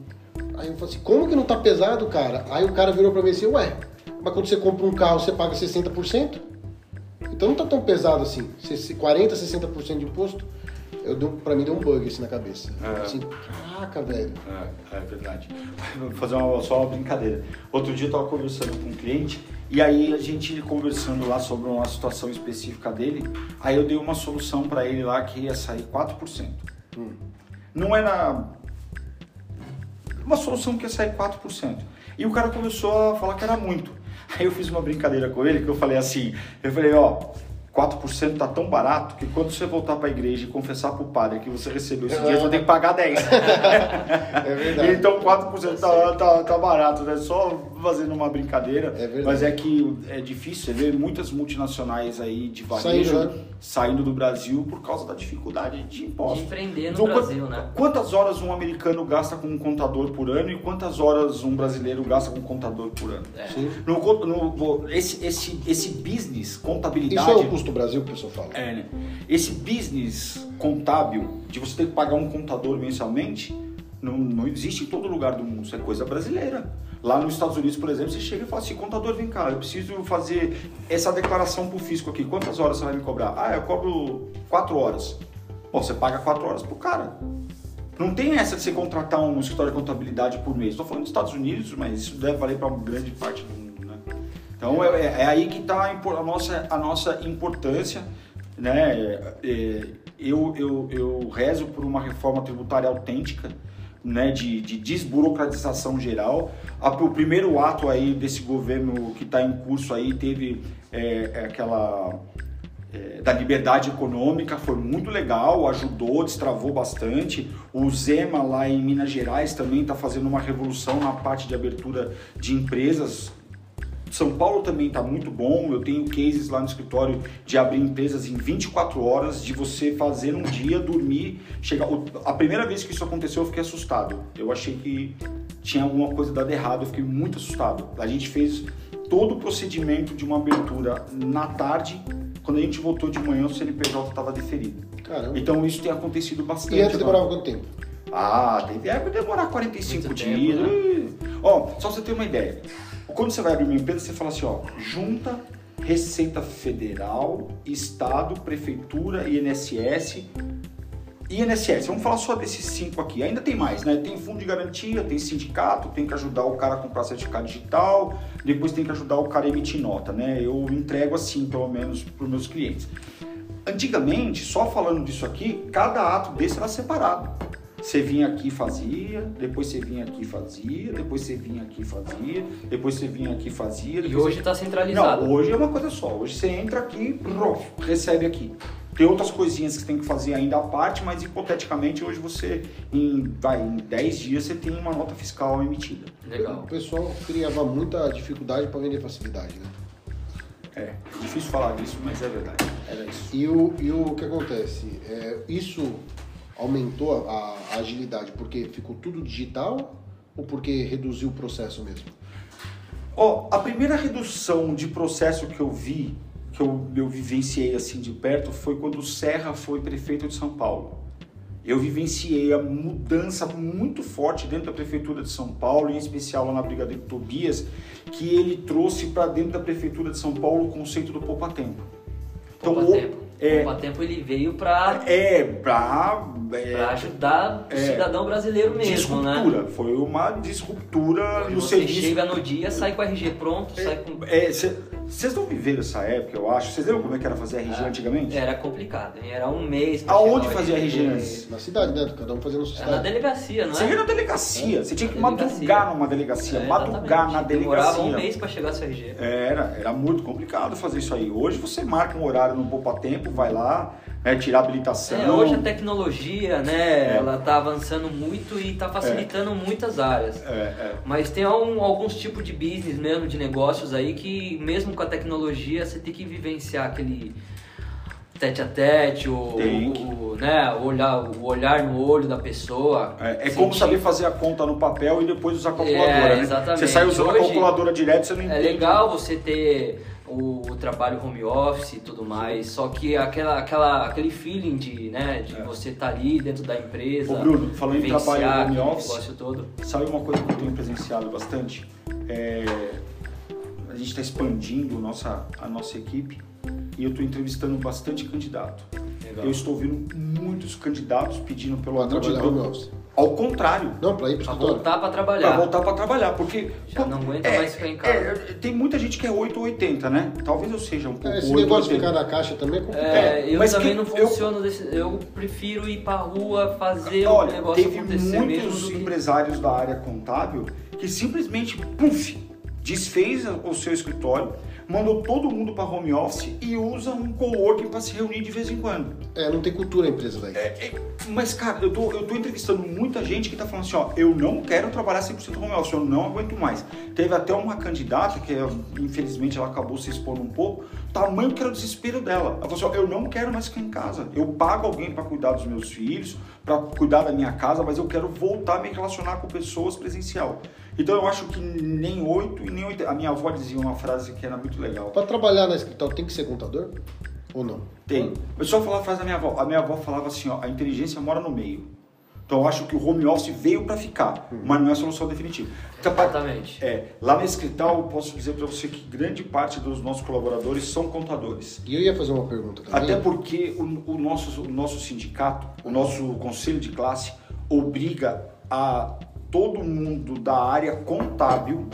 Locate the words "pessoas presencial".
359.48-360.60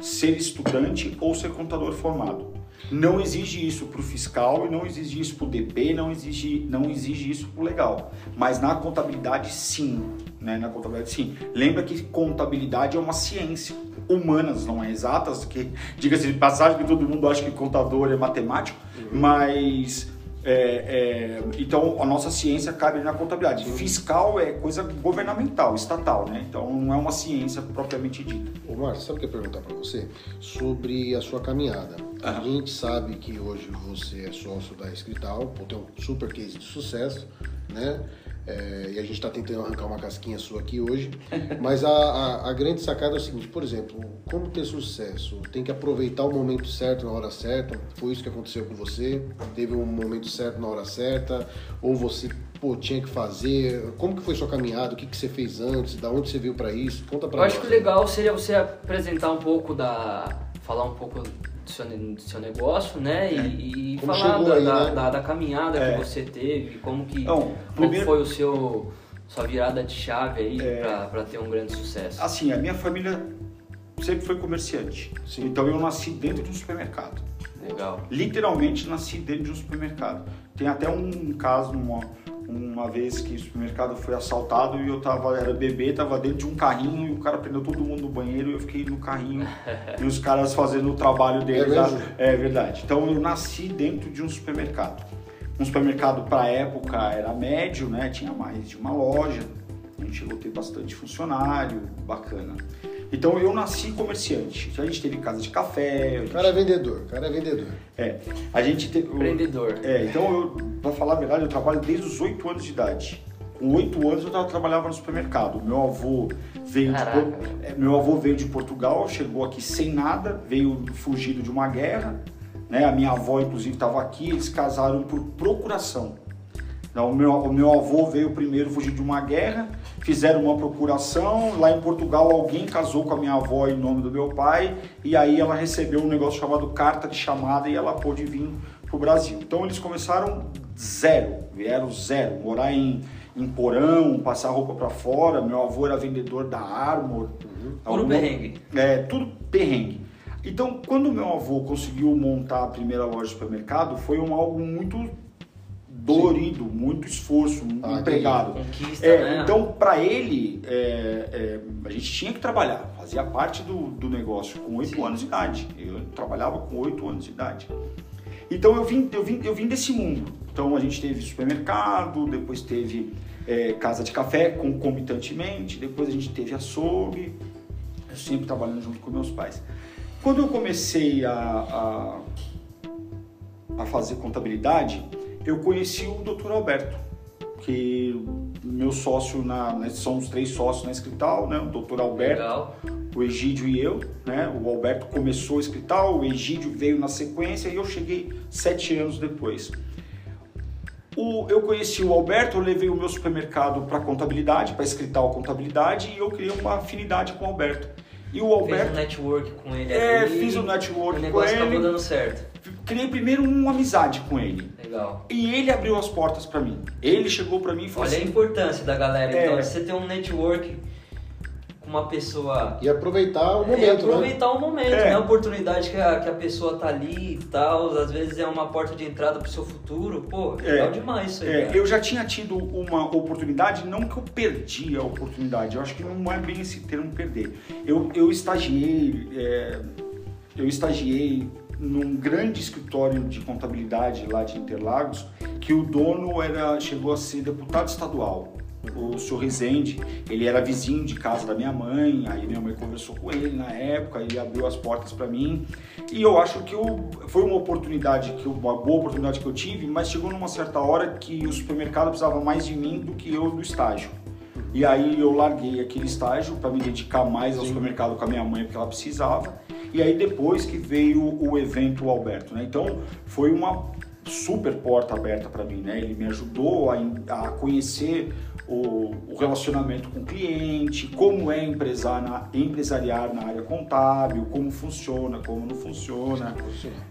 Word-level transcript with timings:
ser 0.00 0.36
estudante 0.36 1.16
ou 1.20 1.34
ser 1.34 1.50
contador 1.50 1.92
formado. 1.92 2.54
Não 2.90 3.20
exige 3.20 3.66
isso 3.66 3.86
para 3.86 4.00
o 4.00 4.02
fiscal 4.02 4.66
e 4.66 4.70
não 4.70 4.86
exige 4.86 5.20
isso 5.20 5.34
para 5.34 5.46
o 5.46 5.50
DP, 5.50 5.92
não 5.92 6.12
exige, 6.12 6.64
não 6.70 6.88
exige 6.88 7.28
isso 7.28 7.48
para 7.48 7.60
o 7.60 7.64
legal. 7.64 8.12
Mas 8.36 8.60
na 8.60 8.76
contabilidade, 8.76 9.52
sim. 9.52 10.08
Né? 10.40 10.56
Na 10.56 10.68
contabilidade, 10.68 11.10
sim. 11.10 11.36
Lembra 11.52 11.82
que 11.82 12.00
contabilidade 12.04 12.96
é 12.96 13.00
uma 13.00 13.12
ciência. 13.12 13.74
Humanas, 14.08 14.64
não 14.64 14.84
é 14.84 14.88
exatas, 14.88 15.44
que 15.44 15.68
diga-se 15.98 16.28
de 16.28 16.38
passagem 16.38 16.78
que 16.78 16.84
todo 16.84 17.08
mundo 17.08 17.28
acha 17.28 17.42
que 17.42 17.50
contador 17.50 18.12
é 18.12 18.16
matemático, 18.16 18.78
mas 19.10 20.08
é, 20.46 20.52
é, 20.52 21.42
então 21.58 22.00
a 22.00 22.06
nossa 22.06 22.30
ciência 22.30 22.72
cabe 22.72 23.00
na 23.00 23.12
contabilidade. 23.12 23.64
Fiscal 23.64 24.38
é 24.38 24.52
coisa 24.52 24.84
governamental, 24.84 25.74
estatal, 25.74 26.28
né? 26.28 26.46
Então 26.48 26.72
não 26.72 26.94
é 26.94 26.96
uma 26.96 27.10
ciência 27.10 27.60
propriamente 27.60 28.22
dita. 28.22 28.52
Ô 28.68 28.76
Márcio, 28.76 29.04
sabe 29.04 29.18
o 29.18 29.20
que 29.20 29.26
eu 29.26 29.30
ia 29.30 29.42
perguntar 29.42 29.60
pra 29.60 29.74
você? 29.74 30.08
Sobre 30.38 31.16
a 31.16 31.20
sua 31.20 31.40
caminhada. 31.40 31.96
A 32.22 32.30
Aham. 32.30 32.44
gente 32.44 32.70
sabe 32.70 33.16
que 33.16 33.38
hoje 33.40 33.68
você 33.86 34.26
é 34.26 34.32
sócio 34.32 34.76
da 34.76 34.88
Escrital, 34.92 35.52
tem 35.68 35.76
um 35.76 35.86
super 36.00 36.32
case 36.32 36.58
de 36.58 36.64
sucesso, 36.64 37.26
né? 37.72 38.00
É, 38.46 38.90
e 38.92 38.98
a 38.98 39.02
gente 39.02 39.14
está 39.14 39.28
tentando 39.28 39.62
arrancar 39.62 39.86
uma 39.86 39.98
casquinha 39.98 40.38
sua 40.38 40.60
aqui 40.60 40.80
hoje. 40.80 41.10
Mas 41.60 41.82
a, 41.84 41.88
a, 41.90 42.50
a 42.50 42.52
grande 42.52 42.80
sacada 42.80 43.14
é 43.14 43.16
o 43.16 43.20
seguinte, 43.20 43.48
por 43.48 43.62
exemplo, 43.62 43.98
como 44.30 44.48
ter 44.48 44.64
sucesso? 44.64 45.40
Tem 45.52 45.64
que 45.64 45.70
aproveitar 45.70 46.24
o 46.24 46.32
momento 46.32 46.68
certo 46.68 47.06
na 47.06 47.12
hora 47.12 47.30
certa. 47.30 47.78
Foi 47.94 48.12
isso 48.12 48.22
que 48.22 48.28
aconteceu 48.28 48.64
com 48.64 48.74
você? 48.74 49.22
Teve 49.54 49.74
um 49.74 49.84
momento 49.84 50.28
certo 50.28 50.60
na 50.60 50.68
hora 50.68 50.84
certa? 50.84 51.48
Ou 51.82 51.94
você 51.96 52.28
pô, 52.60 52.76
tinha 52.76 53.00
que 53.02 53.08
fazer? 53.08 53.92
Como 53.98 54.14
que 54.16 54.22
foi 54.22 54.34
sua 54.34 54.48
caminhada? 54.48 54.94
O 54.94 54.96
que, 54.96 55.06
que 55.06 55.16
você 55.16 55.28
fez 55.28 55.60
antes? 55.60 55.96
Da 55.96 56.10
onde 56.10 56.30
você 56.30 56.38
veio 56.38 56.54
para 56.54 56.72
isso? 56.72 57.04
Conta 57.10 57.26
pra 57.28 57.38
Eu 57.38 57.42
nós. 57.42 57.52
acho 57.52 57.60
que 57.60 57.66
o 57.66 57.70
legal 57.70 58.06
seria 58.06 58.32
você 58.32 58.54
apresentar 58.54 59.30
um 59.32 59.38
pouco 59.38 59.74
da. 59.74 60.28
falar 60.62 60.84
um 60.84 60.94
pouco 60.94 61.22
do 61.66 61.70
seu, 61.72 61.84
do 61.86 62.20
seu 62.20 62.40
negócio, 62.40 63.00
né? 63.00 63.32
E, 63.32 63.94
e 63.94 63.98
Como 63.98 64.14
falar 64.14 64.42
da, 64.42 64.54
aí, 64.54 64.64
da, 64.64 64.84
né? 64.86 64.90
da- 64.94 65.10
da 65.10 65.20
caminhada 65.20 65.78
É. 65.78 65.92
que 65.98 66.04
você 66.04 66.22
teve, 66.22 66.78
como 66.78 67.04
que. 67.04 67.24
Não, 67.24 67.40
como 67.40 67.56
primeiro- 67.74 68.06
foi 68.06 68.22
o 68.22 68.26
seu. 68.26 68.92
sua 69.28 69.44
virada 69.44 69.82
de 69.82 69.92
chave 69.92 70.40
aí 70.40 70.60
É. 70.60 70.80
pra, 70.82 71.06
pra 71.06 71.24
ter 71.24 71.38
um 71.38 71.50
grande 71.50 71.72
sucesso. 71.72 72.22
Assim, 72.22 72.52
a 72.52 72.56
minha 72.56 72.74
família 72.74 73.26
sempre 74.00 74.24
foi 74.24 74.36
comerciante. 74.38 75.12
Sim. 75.26 75.46
Então 75.46 75.66
eu 75.66 75.80
nasci 75.80 76.10
dentro 76.10 76.44
de 76.44 76.50
um 76.50 76.54
supermercado. 76.54 77.20
Legal. 77.60 78.06
Literalmente 78.08 78.88
nasci 78.88 79.18
dentro 79.18 79.42
de 79.44 79.50
um 79.50 79.54
supermercado. 79.56 80.30
Tem 80.56 80.68
até 80.68 80.88
um 80.88 81.32
caso, 81.32 81.72
uma, 81.72 82.00
uma 82.48 82.88
vez 82.88 83.20
que 83.20 83.34
o 83.34 83.38
supermercado 83.38 83.96
foi 83.96 84.14
assaltado 84.14 84.78
e 84.78 84.88
eu 84.88 85.00
tava, 85.00 85.36
era 85.36 85.52
bebê, 85.52 85.92
tava 85.92 86.18
dentro 86.18 86.38
de 86.38 86.46
um 86.46 86.54
carrinho 86.54 87.08
e 87.08 87.12
o 87.12 87.18
cara 87.18 87.38
prendeu 87.38 87.60
todo 87.60 87.80
mundo 87.80 88.02
no 88.02 88.08
banheiro 88.08 88.50
e 88.50 88.52
eu 88.52 88.60
fiquei 88.60 88.84
no 88.84 88.98
carrinho 88.98 89.46
e 90.00 90.04
os 90.04 90.18
caras 90.18 90.54
fazendo 90.54 90.92
o 90.92 90.94
trabalho 90.94 91.44
deles. 91.44 91.72
É 91.72 91.80
mesmo? 91.80 91.98
É 92.18 92.36
verdade. 92.36 92.82
Então 92.84 93.06
eu 93.06 93.20
nasci 93.20 93.68
dentro 93.68 94.10
de 94.10 94.22
um 94.22 94.28
supermercado. 94.28 95.04
Um 95.58 95.64
supermercado 95.64 96.28
para 96.28 96.46
época 96.48 96.96
era 97.12 97.32
médio, 97.32 97.88
né? 97.88 98.10
Tinha 98.10 98.32
mais 98.32 98.68
de 98.68 98.76
uma 98.76 98.92
loja. 98.92 99.40
A 99.98 100.04
gente 100.04 100.18
chegou 100.18 100.38
a 100.38 100.40
ter 100.40 100.50
bastante 100.50 100.94
funcionário, 100.94 101.80
bacana. 102.06 102.54
Então 103.12 103.38
eu 103.38 103.52
nasci 103.54 103.92
comerciante. 103.92 104.72
A 104.78 104.84
gente 104.84 105.00
teve 105.00 105.16
casa 105.18 105.40
de 105.40 105.48
café. 105.50 106.18
gente- 106.20 106.32
cara 106.32 106.48
é 106.48 106.52
vendedor, 106.52 107.02
o 107.02 107.06
cara 107.06 107.26
é 107.26 107.30
vendedor. 107.30 107.66
é, 107.96 108.16
a 108.52 108.62
gente 108.62 108.90
teve. 108.90 109.08
Empreendedor. 109.14 109.78
É, 109.82 110.04
então 110.06 110.30
eu, 110.32 110.56
pra 110.82 110.92
falar 110.92 111.12
a 111.14 111.16
verdade, 111.16 111.42
eu 111.42 111.48
trabalho 111.48 111.80
desde 111.80 112.06
os 112.06 112.20
8 112.20 112.48
anos 112.48 112.64
de 112.64 112.70
idade. 112.70 113.24
Com 113.58 113.74
8 113.74 114.06
anos 114.08 114.24
eu 114.24 114.30
tava, 114.30 114.44
trabalhava 114.48 114.88
no 114.88 114.92
supermercado. 114.94 115.62
Meu 115.64 115.82
avô 115.84 116.28
veio 116.66 116.92
Caraca. 116.92 117.22
de 117.22 117.66
é, 117.66 117.74
meu 117.76 117.96
avô 117.96 118.16
veio 118.16 118.36
de 118.36 118.44
Portugal, 118.46 119.08
chegou 119.08 119.44
aqui 119.44 119.62
sem 119.62 119.92
nada, 119.94 120.40
veio 120.48 120.84
fugido 120.94 121.42
de 121.42 121.50
uma 121.50 121.68
guerra. 121.68 122.20
Né? 122.68 122.84
A 122.84 122.90
minha 122.92 123.12
avó, 123.12 123.40
inclusive, 123.40 123.74
estava 123.74 124.02
aqui, 124.02 124.28
eles 124.30 124.48
casaram 124.48 125.04
por 125.04 125.20
procuração. 125.38 126.16
O, 127.02 127.14
meu, 127.14 127.32
o 127.32 127.52
meu 127.52 127.72
avô 127.72 128.06
veio 128.06 128.30
primeiro 128.30 128.70
fugir 128.70 128.92
de 128.92 129.02
uma 129.02 129.20
guerra, 129.20 129.68
fizeram 130.00 130.44
uma 130.44 130.56
procuração. 130.56 131.58
Lá 131.58 131.70
em 131.70 131.80
Portugal, 131.80 132.30
alguém 132.30 132.64
casou 132.66 133.04
com 133.04 133.14
a 133.14 133.16
minha 133.16 133.34
avó 133.34 133.68
em 133.68 133.76
nome 133.76 134.02
do 134.02 134.10
meu 134.10 134.28
pai, 134.30 134.74
e 135.04 135.16
aí 135.16 135.40
ela 135.40 135.54
recebeu 135.54 136.00
um 136.00 136.06
negócio 136.08 136.40
chamado 136.40 136.68
carta 136.68 137.06
de 137.08 137.16
chamada 137.16 137.68
e 137.68 137.74
ela 137.74 137.92
pôde 137.94 138.24
vir 138.24 138.50
para 138.86 138.96
o 138.96 138.98
Brasil. 138.98 139.38
Então, 139.40 139.64
eles 139.64 139.78
começaram 139.78 140.44
zero, 140.78 141.36
vieram 141.54 141.90
zero, 141.90 142.36
morar 142.42 142.72
em, 142.72 143.00
em 143.36 143.46
porão, 143.48 144.18
passar 144.20 144.50
roupa 144.50 144.74
para 144.74 144.88
fora. 144.90 145.42
Meu 145.42 145.62
avô 145.62 145.86
era 145.86 145.96
vendedor 145.96 146.44
da 146.44 146.60
Armor. 146.60 147.28
Alguma- 147.84 148.08
perrengue. 148.08 148.60
é, 148.74 148.98
tudo 148.98 149.26
perrengue. 149.50 150.00
Então, 150.44 150.80
quando 150.86 151.12
meu 151.12 151.32
avô 151.32 151.62
conseguiu 151.62 152.14
montar 152.16 152.62
a 152.62 152.66
primeira 152.68 153.04
loja 153.04 153.24
de 153.24 153.30
supermercado, 153.30 153.96
foi 153.96 154.18
um 154.20 154.32
algo 154.32 154.60
muito 154.60 155.10
dolorido, 156.06 156.64
muito 156.64 157.08
esforço, 157.08 157.66
Ah, 157.82 157.98
empregado. 158.00 158.52
Conquista, 158.52 159.04
É, 159.04 159.18
né? 159.36 159.42
então, 159.42 159.72
para 159.72 160.00
ele, 160.02 160.62
é, 160.64 160.70
é, 161.32 161.60
a 161.84 161.90
gente 161.90 162.12
tinha 162.12 162.32
que 162.32 162.38
trabalhar, 162.38 162.94
fazia 162.96 163.24
parte 163.24 163.62
do, 163.64 163.88
do 163.88 164.08
negócio 164.08 164.60
com 164.60 164.76
oito 164.76 164.94
Sim. 164.94 165.02
anos 165.04 165.20
de 165.20 165.26
idade. 165.26 165.66
Eu 165.76 166.00
trabalhava 166.14 166.60
com 166.60 166.76
oito 166.78 167.08
anos 167.08 167.24
de 167.24 167.30
idade. 167.32 167.68
Então, 168.48 168.76
eu 168.76 168.84
vim, 168.84 169.08
eu, 169.12 169.24
vim, 169.24 169.40
eu 169.42 169.52
vim 169.52 169.66
desse 169.66 169.90
mundo. 169.92 170.32
Então, 170.52 170.76
a 170.76 170.80
gente 170.80 171.00
teve 171.00 171.20
supermercado, 171.20 172.24
depois 172.26 172.62
teve 172.62 173.12
é, 173.44 173.72
casa 173.72 174.04
de 174.04 174.12
café 174.12 174.50
concomitantemente, 174.50 175.76
depois 175.76 176.08
a 176.08 176.12
gente 176.12 176.28
teve 176.28 176.54
açougue. 176.54 177.34
Eu 178.08 178.16
sempre 178.16 178.46
trabalhando 178.46 178.80
junto 178.80 179.00
com 179.00 179.10
meus 179.10 179.28
pais. 179.30 179.60
Quando 180.22 180.38
eu 180.40 180.48
comecei 180.48 181.24
a, 181.24 181.32
a, 181.32 182.20
a 183.82 183.86
fazer 183.86 184.14
contabilidade, 184.16 185.04
eu 185.46 185.58
conheci 185.58 186.06
o 186.06 186.22
Dr. 186.22 186.50
Alberto, 186.50 186.96
que 187.60 188.24
meu 188.62 188.92
sócio 188.92 189.42
na, 189.44 189.72
nós 189.72 189.92
somos 189.94 190.28
três 190.28 190.50
sócios 190.50 190.84
na 190.84 190.90
Escrital, 190.90 191.48
né? 191.48 191.58
O 191.58 191.66
Dr. 191.66 192.00
Alberto, 192.00 192.42
Legal. 192.42 192.76
o 193.14 193.22
Egídio 193.22 193.66
e 193.68 193.80
eu, 193.80 194.00
né? 194.26 194.48
O 194.62 194.68
Alberto 194.68 195.06
começou 195.06 195.58
a 195.58 195.60
Escrital, 195.60 196.18
o 196.18 196.24
Egídio 196.24 196.70
veio 196.76 196.98
na 196.98 197.08
sequência 197.08 197.68
e 197.68 197.76
eu 197.76 197.84
cheguei 197.84 198.32
sete 198.50 198.96
anos 198.98 199.18
depois. 199.18 199.70
O- 201.16 201.46
eu 201.48 201.62
conheci 201.62 202.04
o 202.04 202.12
Alberto, 202.12 202.58
eu 202.58 202.62
levei 202.62 202.90
o 202.90 202.94
meu 202.94 203.08
supermercado 203.08 203.82
para 203.86 204.00
contabilidade, 204.00 204.74
para 204.74 204.84
Escrital 204.84 205.30
Contabilidade 205.30 206.12
e 206.14 206.18
eu 206.18 206.30
criei 206.30 206.50
uma 206.50 206.74
afinidade 206.76 207.32
com 207.34 207.46
o 207.46 207.48
Alberto. 207.48 207.88
E 208.32 208.40
o 208.42 208.48
Fez 208.48 208.50
um 208.50 208.54
Alberto, 208.60 208.94
network 208.94 209.50
com 209.52 209.74
ele 209.74 209.92
é, 209.92 210.18
ali. 210.18 210.38
fiz 210.40 210.56
um 210.56 210.62
network 210.62 211.12
O 211.12 211.14
com 211.14 211.26
negócio 211.26 211.54
acabou 211.56 211.72
ele, 211.72 211.82
dando 211.82 211.98
certo. 211.98 212.55
Criei 212.86 213.08
primeiro 213.08 213.42
uma 213.42 213.72
amizade 213.72 214.20
com 214.28 214.38
ele. 214.38 214.70
Legal. 214.82 215.26
E 215.28 215.54
ele 215.54 215.70
abriu 215.70 215.96
as 215.96 216.08
portas 216.08 216.46
para 216.46 216.60
mim. 216.60 216.78
Ele 217.02 217.28
chegou 217.28 217.60
para 217.60 217.74
mim 217.74 217.86
e 217.86 217.88
falou 217.88 218.08
Olha 218.08 218.16
a 218.16 218.20
assim: 218.20 218.28
importância 218.30 218.84
da 218.84 218.96
galera. 218.96 219.32
É. 219.36 219.44
Então, 219.46 219.56
você 219.62 219.80
ter 219.80 219.92
um 219.92 220.06
network 220.06 220.76
com 221.80 221.90
uma 221.90 222.06
pessoa. 222.08 222.78
E 222.80 222.88
aproveitar 222.88 223.58
o 223.58 223.62
É, 223.64 223.66
momento, 223.66 223.80
né? 224.06 224.12
aproveitar 224.12 224.50
o 224.52 224.60
momento, 224.60 224.92
É. 224.92 225.04
né? 225.04 225.14
A 225.14 225.18
oportunidade 225.18 225.90
que 225.90 225.96
a, 225.96 226.20
que 226.20 226.28
a 226.28 226.32
pessoa 226.34 226.78
tá 226.78 226.88
ali 226.88 227.34
e 227.34 227.44
tal. 227.44 227.96
Às 227.98 228.10
vezes 228.12 228.38
é 228.38 228.46
uma 228.46 228.66
porta 228.68 228.94
de 228.94 229.04
entrada 229.04 229.38
pro 229.40 229.50
seu 229.50 229.64
futuro. 229.64 230.22
Pô, 230.22 230.52
legal 230.54 230.88
É. 230.88 230.90
demais 230.92 231.32
isso 231.32 231.42
aí. 231.44 231.50
É, 231.50 231.70
eu 231.74 231.84
já 231.86 231.98
tinha 232.00 232.24
tido 232.24 232.56
uma 232.56 233.04
oportunidade, 233.14 233.84
não 233.86 234.00
que 234.08 234.16
eu 234.16 234.22
perdi 234.34 234.96
a 234.96 235.02
oportunidade, 235.02 235.76
eu 235.76 235.82
acho 235.82 235.94
que 235.94 236.02
não 236.04 236.32
é 236.32 236.38
bem 236.38 236.60
esse 236.60 236.80
termo 236.80 237.10
perder. 237.12 237.58
Eu, 237.84 238.10
eu 238.14 238.30
estagiei, 238.30 239.28
é, 239.36 239.78
eu 240.56 240.66
estagiei 240.66 241.48
num 241.78 242.16
grande 242.16 242.60
escritório 242.60 243.22
de 243.24 243.40
contabilidade 243.40 244.26
lá 244.30 244.44
de 244.44 244.58
Interlagos, 244.58 245.26
que 245.60 245.72
o 245.72 245.82
dono 245.84 246.40
era 246.40 246.78
chegou 246.80 247.12
a 247.12 247.16
ser 247.16 247.42
deputado 247.42 247.88
estadual. 247.88 248.52
O 248.94 249.18
senhor 249.18 249.40
Rezende, 249.40 250.00
ele 250.30 250.46
era 250.46 250.60
vizinho 250.62 251.04
de 251.04 251.16
casa 251.16 251.44
da 251.44 251.54
minha 251.54 251.72
mãe, 251.72 252.24
aí 252.28 252.46
minha 252.46 252.60
mãe 252.60 252.72
conversou 252.72 253.16
com 253.16 253.32
ele 253.32 253.56
na 253.56 253.68
época, 253.72 254.20
ele 254.20 254.38
abriu 254.38 254.64
as 254.64 254.76
portas 254.76 255.12
para 255.12 255.26
mim. 255.26 255.66
E 256.12 256.22
eu 256.22 256.38
acho 256.38 256.62
que 256.62 256.72
eu, 256.72 257.10
foi 257.26 257.42
uma 257.42 257.56
oportunidade, 257.56 258.32
que 258.34 258.46
eu- 258.46 258.52
uma 258.52 258.76
boa 258.76 258.98
oportunidade 259.00 259.40
que 259.40 259.46
eu 259.46 259.52
tive, 259.52 259.88
mas 259.88 260.08
chegou 260.08 260.30
numa 260.30 260.46
certa 260.46 260.78
hora 260.78 261.14
que 261.18 261.44
o 261.46 261.52
supermercado 261.52 262.08
precisava 262.08 262.40
mais 262.40 262.64
de 262.64 262.76
mim 262.76 263.00
do 263.00 263.12
que 263.14 263.34
eu 263.34 263.50
do 263.50 263.60
estágio. 263.60 264.08
E 264.72 264.84
aí 264.84 265.18
eu 265.18 265.32
larguei 265.32 265.80
aquele 265.80 266.06
estágio 266.06 266.54
para 266.56 266.70
me 266.70 266.78
dedicar 266.80 267.24
mais 267.24 267.58
ao 267.58 267.64
supermercado 267.64 268.14
com 268.16 268.24
a 268.24 268.28
minha 268.28 268.44
mãe, 268.44 268.62
porque 268.62 268.76
ela 268.76 268.86
precisava. 268.86 269.58
E 269.96 270.02
aí 270.02 270.14
depois 270.14 270.66
que 270.66 270.76
veio 270.76 271.22
o 271.42 271.56
evento 271.56 272.10
Alberto, 272.10 272.54
né? 272.54 272.64
Então 272.64 273.00
foi 273.24 273.50
uma 273.50 273.92
super 274.26 274.74
porta 274.74 275.14
aberta 275.14 275.48
para 275.48 275.64
mim, 275.64 275.76
né? 275.76 275.96
Ele 275.96 276.14
me 276.14 276.26
ajudou 276.26 276.90
a, 276.90 276.98
a 277.28 277.48
conhecer 277.52 278.30
o, 278.68 279.14
o 279.28 279.36
relacionamento 279.38 280.08
com 280.08 280.20
o 280.20 280.24
cliente, 280.24 281.06
como 281.08 281.50
é 281.52 281.64
empresar 281.64 282.20
na, 282.22 282.48
empresariar 282.52 283.32
na 283.34 283.46
área 283.46 283.62
contábil, 283.62 284.46
como 284.50 284.70
funciona, 284.70 285.38
como 285.44 285.66
não 285.66 285.74
funciona. 285.76 286.54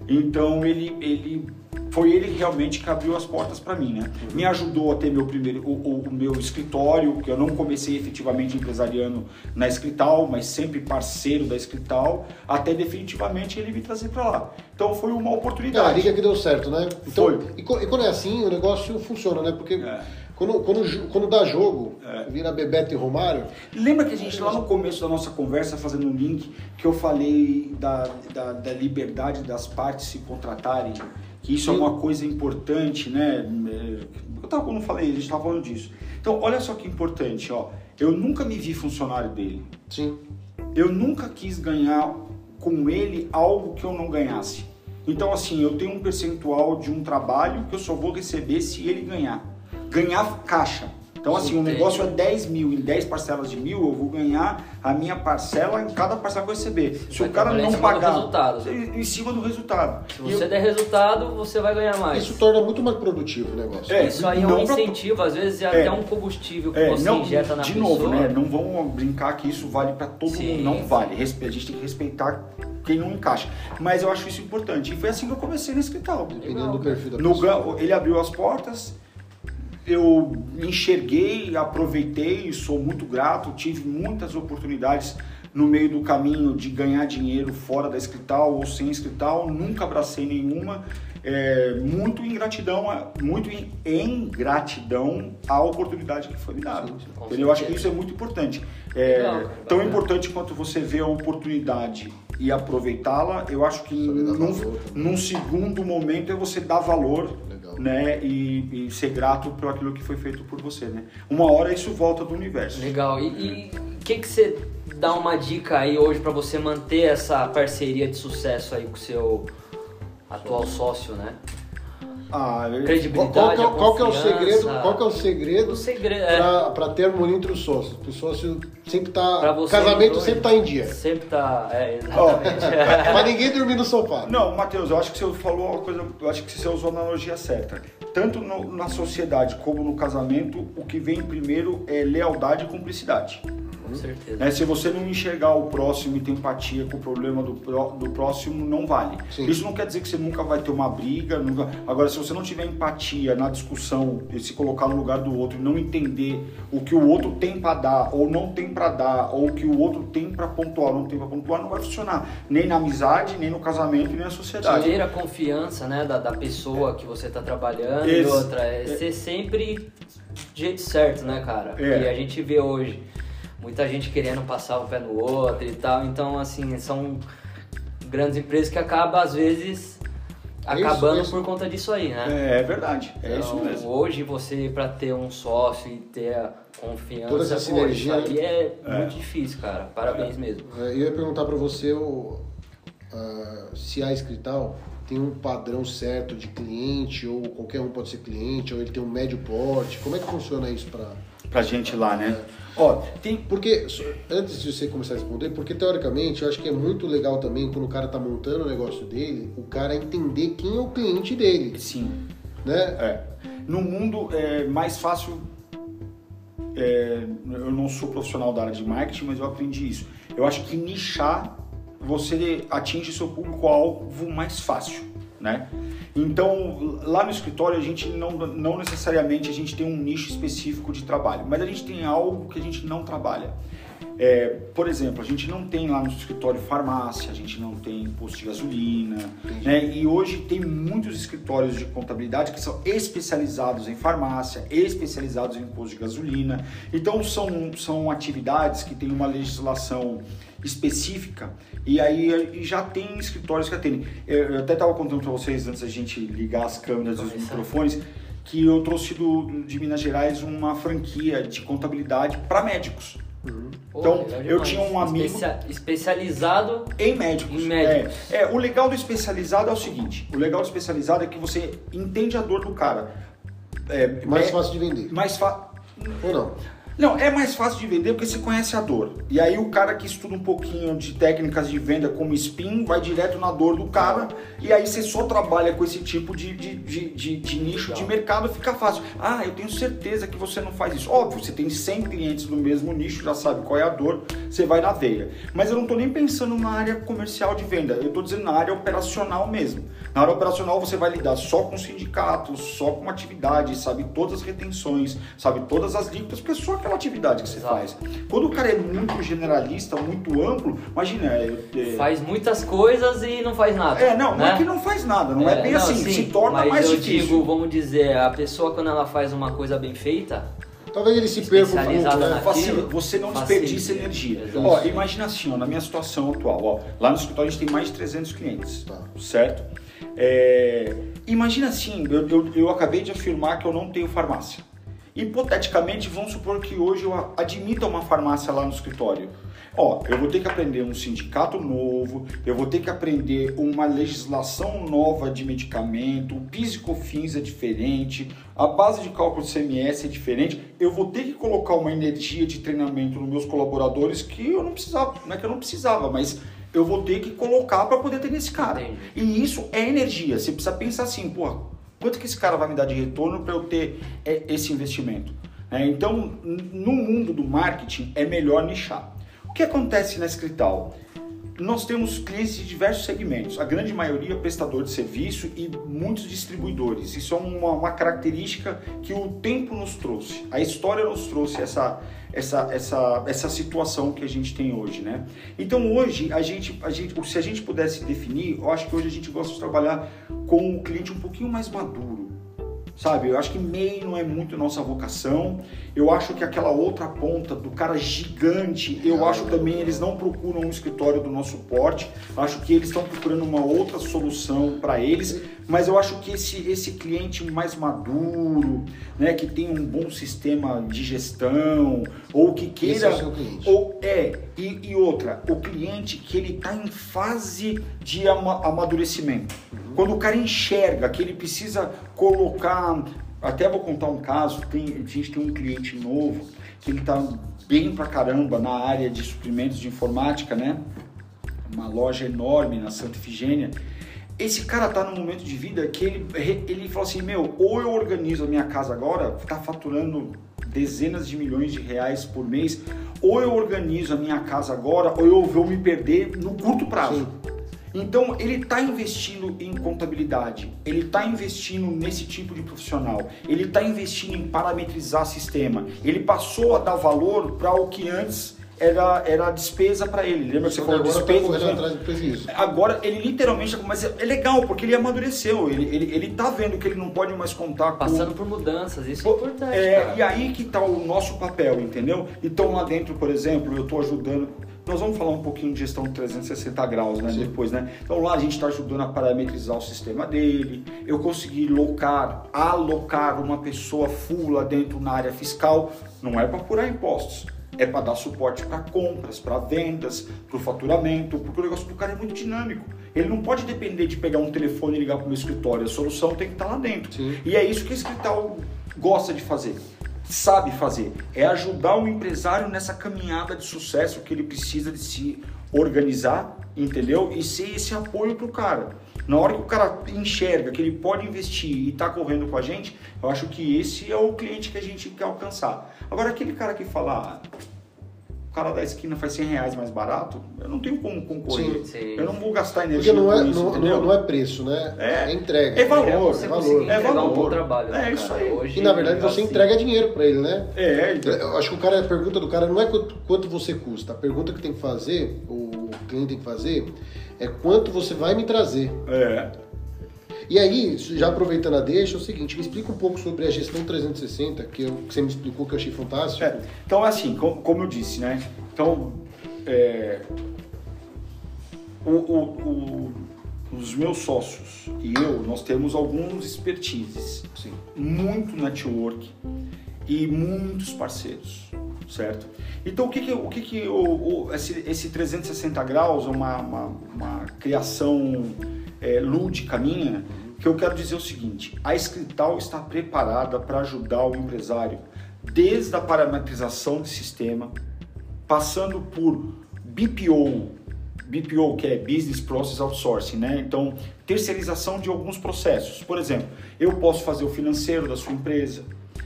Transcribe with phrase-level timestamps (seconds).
[0.08, 1.48] Então ele, ele
[1.92, 4.12] foi ele realmente que abriu as portas para mim, né?
[4.34, 8.58] Me ajudou a ter meu primeiro o, o- meu escritório, que eu não comecei efetivamente
[8.58, 14.54] empresariando na Escrital, mas sempre parceiro da Escrital, até definitivamente ele me trazer para lá.
[14.74, 15.96] Então foi uma É, a oportunidade.
[16.02, 16.88] liga que deu certo, né?
[17.08, 17.40] Então, Foi.
[17.58, 19.52] E, e quando é assim, o negócio funciona, né?
[19.54, 20.02] Porque É.
[20.36, 22.30] quando, quando, quando dá jogo, É.
[22.30, 26.08] vira Bebeto e Romário, Lembra que a gente lá no começo da nossa conversa, fazendo
[26.08, 30.94] um link, que eu falei da, da, da liberdade das partes se contratarem,
[31.42, 31.78] que isso Sim.
[31.78, 33.46] é uma coisa importante, né?
[34.42, 35.92] Eu tava, quando eu falei, a gente estava falando disso.
[36.20, 37.70] Então, olha só que importante, ó.
[38.00, 39.64] Eu nunca me vi funcionário dele.
[39.90, 40.18] sim.
[40.76, 42.14] Eu nunca quis ganhar
[42.60, 44.66] com ele algo que eu não ganhasse.
[45.08, 48.86] Então, assim, eu tenho um percentual de um trabalho que eu só vou receber se
[48.90, 49.55] ele ganhar.
[50.00, 50.90] Ganhar caixa.
[51.18, 51.78] Então, assim, o Entendi.
[51.78, 55.82] negócio é 10 mil, em 10 parcelas de mil, eu vou ganhar a minha parcela
[55.82, 57.08] em cada parcela que eu receber.
[57.10, 58.12] Se vai o cara não cima do pagar.
[58.14, 58.70] resultado.
[58.70, 60.12] Em cima do resultado.
[60.14, 62.22] Se você eu- der resultado, você vai ganhar mais.
[62.24, 63.92] Isso torna muito mais produtivo o negócio.
[63.92, 65.68] É, Isso aí é um não pra- incentivo, às vezes é, É.
[65.70, 67.90] até um combustível que É, você não, injeta na de pessoa.
[67.90, 68.28] novo, né?
[68.28, 70.58] Não vamos brincar que isso vale para todo Sim.
[70.58, 70.64] mundo.
[70.64, 71.16] Não vale.
[71.16, 72.44] A gente tem que respeitar
[72.86, 73.48] quem não encaixa.
[73.80, 74.94] Mas eu acho isso importante.
[74.94, 76.28] E foi assim que eu comecei no escrital.
[76.28, 77.78] Dependendo do perfil da No pessoa.
[77.82, 78.94] ele abriu as portas,
[79.86, 85.16] eu enxerguei, aproveitei, sou muito grato, tive muitas oportunidades
[85.54, 90.26] no meio do caminho de ganhar dinheiro fora da escrital ou sem escrital, nunca abracei
[90.26, 90.84] nenhuma.
[91.28, 93.50] É, muito em gratidão, a- muito
[93.84, 96.92] em, gratidão à oportunidade que foi me dada.
[97.32, 98.62] Eu acho que isso é muito importante.
[98.96, 104.78] É, Legal, tão importante quanto você vê a oportunidade e aproveitá-la, eu acho que num,
[104.94, 107.80] num segundo momento é você dar valor Legal.
[107.80, 111.04] né, e, e ser grato por aquilo que foi feito por você, né?
[111.30, 112.80] Uma hora isso volta do universo.
[112.80, 113.20] Legal.
[113.20, 114.58] E o que, que você
[114.96, 118.98] dá uma dica aí hoje pra você manter essa parceria de sucesso aí com o
[118.98, 119.46] seu
[120.30, 121.34] atual sócio, né?
[122.32, 124.38] Ah, eu- Qual, Credibilidade, qual que é, a qual que é o confiança.
[124.40, 124.82] segredo?
[124.82, 127.96] Qual que é o segredo O segredo é para ter harmonia entre os sócios?
[128.08, 129.54] O sócio sempre tá.
[129.54, 130.24] Você casamento dois.
[130.24, 130.88] sempre tá em dia.
[130.88, 132.66] sempre tá, é, exatamente.
[133.12, 134.26] Pra ninguém dormir no sofá.
[134.28, 136.94] Não, Matheus, eu acho que você falou uma coisa, eu acho que você usou a
[136.94, 137.82] analogia certa.
[138.14, 143.42] Tanto no- na sociedade como no casamento, o que vem primeiro é lealdade e cumplicidade.
[143.90, 144.38] Com certeza.
[144.38, 144.52] Né?
[144.52, 148.10] Se você não enxergar o próximo e ter empatia com o problema do, pró- do
[148.12, 149.18] próximo, não vale.
[149.32, 149.46] Sim.
[149.46, 151.38] Isso não quer dizer que você nunca vai ter uma briga.
[151.40, 151.70] Nunca...
[151.88, 155.58] Agora, se você não tiver empatia na discussão e se colocar no lugar do outro
[155.58, 156.40] e não entender
[156.72, 159.66] o que o outro tem para dar ou não tem para dar, ou o que
[159.66, 162.28] o outro tem para pontuar ou não tem para pontuar, não vai funcionar.
[162.50, 164.84] Nem na amizade, nem no casamento, nem na sociedade.
[164.86, 168.86] ter a confiança né, da, da pessoa que você tá trabalhando Esse- e outra, é
[168.86, 171.76] ser sempre do jeito certo, né, cara?
[171.78, 172.00] É.
[172.00, 173.02] Que a gente vê hoje
[173.62, 177.20] muita gente querendo passar um pé no outro e tal, então assim, são
[178.08, 180.00] grandes empresas que acabam às vezes
[180.66, 181.32] É isso, acabando é isso.
[181.32, 182.26] por conta disso aí, né?
[182.56, 183.90] É, é verdade, é isso Então, mesmo.
[183.90, 188.40] Hoje você para ter um sócio e ter a confiança, Toda essa sinergia, isso aí
[188.40, 188.98] é, É.
[189.00, 189.86] muito difícil, cara.
[189.96, 190.64] Parabéns mesmo.
[190.78, 192.40] É, Eu ia perguntar para você o,
[193.74, 198.74] se a Escrital tem um padrão certo de cliente, ou qualquer um pode ser cliente,
[198.74, 200.00] ou ele tem um médio porte.
[200.00, 201.12] Como é que funciona isso para...
[201.50, 202.38] Pra gente lá, né?
[202.78, 203.38] Ó, tem.
[203.38, 203.88] Porque,
[204.30, 207.72] antes de você começar a responder, porque teoricamente eu acho que é muito legal também
[207.72, 211.36] quando o cara tá montando o negócio dele, o cara entender quem é o cliente
[211.36, 212.12] dele, Sim.
[212.66, 212.76] né?
[213.00, 213.24] É.
[213.68, 215.42] No mundo é mais fácil.
[216.76, 220.06] é, eu não sou profissional da área de marketing, mas eu aprendi isso.
[220.36, 221.58] Eu acho que nichar
[222.00, 225.04] você atinge seu público-alvo mais fácil,
[225.40, 225.70] né?
[226.16, 230.94] Então, lá no escritório, a gente não, não necessariamente a gente tem um nicho específico
[230.94, 233.54] de trabalho, mas a gente tem algo que a gente não trabalha.
[234.18, 238.10] É, por exemplo, a gente não tem lá no escritório farmácia, a gente não tem
[238.12, 239.30] posto de gasolina,
[239.62, 239.94] né?
[239.94, 245.96] E hoje tem muitos escritórios de contabilidade que são especializados em farmácia, especializados em posto
[245.96, 246.66] de gasolina.
[246.94, 250.22] Então são, são atividades que têm uma legislação
[250.66, 251.54] específica
[251.86, 254.06] e aí já tem escritórios que atendem.
[254.28, 257.50] Eu até estava contando para vocês antes da gente ligar as câmeras dos Começar.
[257.56, 258.00] microfones
[258.44, 263.18] que eu trouxe do, de Minas Gerais uma franquia de contabilidade para médicos.
[263.92, 267.62] Pô, Então, eu tinha um amigo- Especia- especializado Em médicos.
[267.64, 268.32] Em médicos.
[268.32, 271.38] É, é, o legal do especializado é o seguinte: o legal do especializado é que
[271.38, 273.14] você entende a dor do cara.
[273.88, 275.14] É, Mais é- fácil de vender.
[275.14, 275.70] mais fa-
[276.24, 276.56] Ou não?
[276.98, 279.12] Não, é mais fácil de vender porque você conhece a dor.
[279.30, 283.02] E aí o cara que estuda um pouquinho de técnicas de venda como spin vai
[283.02, 284.30] direto na dor do cara
[284.62, 288.04] e aí você só trabalha com esse tipo de, de, de, de- de nicho de
[288.06, 289.04] mercado, fica fácil.
[289.20, 291.12] Ah, eu tenho certeza que você não faz isso.
[291.12, 294.66] Óbvio, você tem 100 clientes no mesmo nicho, já sabe qual é a dor, você
[294.66, 295.30] vai na veia.
[295.54, 298.54] Mas eu não estou nem pensando na área comercial de venda, eu estou dizendo na
[298.54, 299.84] área operacional mesmo.
[300.14, 304.42] Na área operacional você vai lidar só com sindicatos, só com atividade, sabe todas as
[304.44, 307.74] retenções, sabe todas as dívidas, porque é só aquela atividade que você Exato.
[307.76, 307.98] faz.
[308.30, 311.34] Quando o cara é muito generalista, muito amplo, imagina.
[311.34, 314.00] É, é- faz muitas coisas e não faz nada.
[314.00, 314.54] é, não, não né?
[314.54, 316.96] é que não faz nada, não é, bem assim, sim, se torna mas mais eu
[316.98, 317.28] difícil.
[317.28, 320.44] digo, vamos dizer, a pessoa quando ela faz uma coisa bem feita,
[320.94, 322.88] Talvez ele se perca um pouco, né?
[322.90, 324.44] você não desperdiça energia.
[324.44, 324.66] Exato.
[324.66, 327.70] Ó, imagina assim, ó, na minha situação atual, ó, lá no escritório a gente tem
[327.70, 328.98] mais de 300 clientes, Tá.
[329.20, 329.62] certo?
[330.16, 330.96] É,
[331.28, 334.64] imagina assim, eu, eu, eu acabei de afirmar que eu não tenho farmácia.
[335.16, 339.30] Hipoteticamente, vamos supor que hoje eu admita uma farmácia lá no escritório.
[339.78, 343.86] Ó, eu vou ter que aprender um sindicato novo, eu vou ter que aprender uma
[343.86, 349.50] legislação nova de medicamento, o PIS e COFINS é diferente, a base de cálculo do
[349.50, 350.62] CMS é diferente.
[350.78, 354.74] Eu vou ter que colocar uma energia de treinamento nos meus colaboradores que eu não
[354.74, 356.42] precisava, não é que eu não precisava, mas
[356.74, 358.82] eu vou ter que colocar para poder ter nesse cara.
[358.82, 359.00] Entendi.
[359.16, 360.38] E isso é energia.
[360.38, 361.74] Você precisa pensar assim, pô,
[362.06, 365.34] quanto que esse cara vai me dar de retorno para eu ter é, esse investimento?
[365.72, 369.12] É, então, no mundo do marketing, é melhor nichar.
[369.44, 370.96] O que acontece na Escrital?
[371.58, 377.16] Nós temos clientes de diversos segmentos, a grande maioria prestador de serviço e muitos distribuidores.
[377.16, 382.02] Isso é uma, uma característica que o tempo nos trouxe, a história nos trouxe essa,
[382.34, 385.26] essa, essa, essa situação que a gente tem hoje, né?
[385.58, 389.08] Então hoje a gente, a gente, se a gente pudesse definir, eu acho que hoje
[389.08, 390.12] a gente gosta de trabalhar
[390.48, 392.25] com o cliente um pouquinho mais maduro,
[392.96, 393.30] sabe?
[393.30, 395.60] Eu acho que MEI não é muito nossa vocação.
[395.96, 400.62] Eu acho que aquela outra ponta do cara gigante, eu acho também eles não procuram
[400.62, 402.10] um escritório do nosso porte.
[402.36, 405.42] Acho que eles estão procurando uma outra solução para eles.
[405.68, 408.86] Mas eu acho que esse, esse cliente mais maduro,
[409.18, 413.08] né, que tem um bom sistema de gestão, ou que Esse queira.
[413.08, 413.68] é o seu cliente.
[413.70, 419.56] Ou é, e, e outra, o cliente que ele está em fase de ama- amadurecimento.
[419.96, 423.04] Quando o cara enxerga que ele precisa colocar.
[423.42, 426.46] Até vou contar um caso, tem, a gente tem um cliente novo
[426.82, 427.22] que ele está
[427.68, 430.78] bem pra caramba na área de suprimentos de informática, né?
[431.74, 433.72] Uma loja enorme na Santa Efigênia.
[434.38, 436.26] Esse cara tá num momento de vida que ele,
[436.68, 440.34] ele falou assim, meu, ou eu organizo a minha casa agora, tá faturando
[440.68, 442.82] dezenas de milhões de reais por mês,
[443.22, 447.20] ou eu organizo a minha casa agora, ou eu vou me perder no curto prazo.
[447.20, 447.28] Sim.
[447.94, 453.82] Então ele está investindo em contabilidade, ele está investindo nesse tipo de profissional, ele está
[453.82, 459.52] investindo em parametrizar sistema, ele passou a dar valor para o que antes era, era
[459.52, 460.52] despesa para ele.
[460.52, 461.60] Lembra que você falou agora tá despesa?
[461.60, 462.48] Tá atrás do prejuízo.
[462.54, 466.78] Agora ele literalmente, mas é, é legal porque ele amadureceu, ele, ele, ele tá vendo
[466.78, 468.00] que ele não pode mais contar com...
[468.00, 469.78] Passando por mudanças, isso é importante.
[469.78, 470.16] É, cara.
[470.16, 472.28] e aí que tá o nosso papel, entendeu?
[472.44, 474.50] Então lá dentro, por exemplo, eu estou ajudando.
[474.86, 477.32] Nós vamos falar um pouquinho de gestão de 360 graus, né?
[477.32, 477.40] Sim.
[477.40, 477.92] Depois, né?
[478.04, 480.84] Então lá a gente está ajudando a parametrizar o sistema dele.
[481.08, 485.92] Eu consegui locar, alocar uma pessoa full lá dentro na área fiscal.
[486.22, 487.48] Não é para apurar impostos
[487.78, 491.96] é para dar suporte para compras, para vendas, para o faturamento, porque o negócio do
[491.96, 492.86] cara é muito dinâmico.
[493.16, 495.88] Ele não pode depender de pegar um telefone e ligar para o meu escritório, a
[495.88, 497.14] solução tem que estar tá lá dentro.
[497.14, 497.38] Sim.
[497.46, 498.58] E é isso que esse escritório
[498.98, 499.76] gosta de fazer,
[500.24, 505.44] sabe fazer, é ajudar o empresário nessa caminhada de sucesso que ele precisa de se
[505.72, 507.32] organizar, entendeu?
[507.32, 508.96] E ser esse apoio para o cara.
[509.28, 512.62] Na hora que o cara enxerga que ele pode investir e está correndo com a
[512.62, 515.96] gente, eu acho que esse é o cliente que a gente quer alcançar.
[516.10, 517.48] Agora, aquele cara que fala, ah,
[518.50, 521.84] o cara da esquina faz 100 reais mais barato, eu não tenho como concorrer.
[521.84, 522.16] Sim, sim.
[522.18, 524.96] Eu não vou gastar energia Porque não é, isso, não, não, é preço, né?
[525.00, 525.82] É, é entrega.
[525.82, 526.08] É valor.
[526.08, 526.90] É, valor.
[526.90, 527.48] É valor.
[527.48, 528.52] Um trabalho, né, é isso aí.
[528.52, 529.50] Hoje, e na verdade você assim.
[529.50, 530.68] entrega dinheiro para ele, né?
[530.76, 531.16] É.
[531.16, 531.34] Então...
[531.34, 534.14] Eu acho que o cara, a pergunta do cara não é quanto, quanto você custa.
[534.14, 535.65] A pergunta que tem que fazer, o
[536.16, 536.86] cliente tem que fazer,
[537.40, 538.92] é quanto você vai me trazer.
[539.08, 539.52] É.
[540.50, 543.52] E aí, já aproveitando a deixa, é o seguinte, me explica um pouco sobre a
[543.52, 546.44] gestão 360, que, eu, que você me explicou que eu achei fantástico.
[546.44, 548.42] É, então, assim, como, como, eu disse, né?
[548.72, 549.14] Então,
[549.66, 550.22] é,
[552.06, 553.14] o, o, o,
[553.76, 557.74] os meus sócios e eu, nós temos alguns expertises, Sim.
[557.96, 559.28] muito network
[560.08, 561.72] e muitos parceiros,
[562.10, 562.48] certo?
[562.86, 566.86] Então, o que que, o que, que o, o esse, esse 360 graus uma, uma,
[567.14, 568.44] uma criação
[569.02, 570.26] é, lúdica minha,
[570.60, 575.00] que eu quero dizer o seguinte: a Escrital está preparada para ajudar o empresário
[575.44, 577.72] desde a parametrização do sistema,
[578.48, 579.54] passando por
[579.84, 580.72] BPO,
[581.26, 583.60] BPO que é Business Process Outsourcing, né?
[583.60, 583.96] Então,
[584.26, 586.04] terceirização de alguns processos.
[586.04, 586.48] Por exemplo,
[586.80, 588.84] eu posso fazer o financeiro da sua empresa,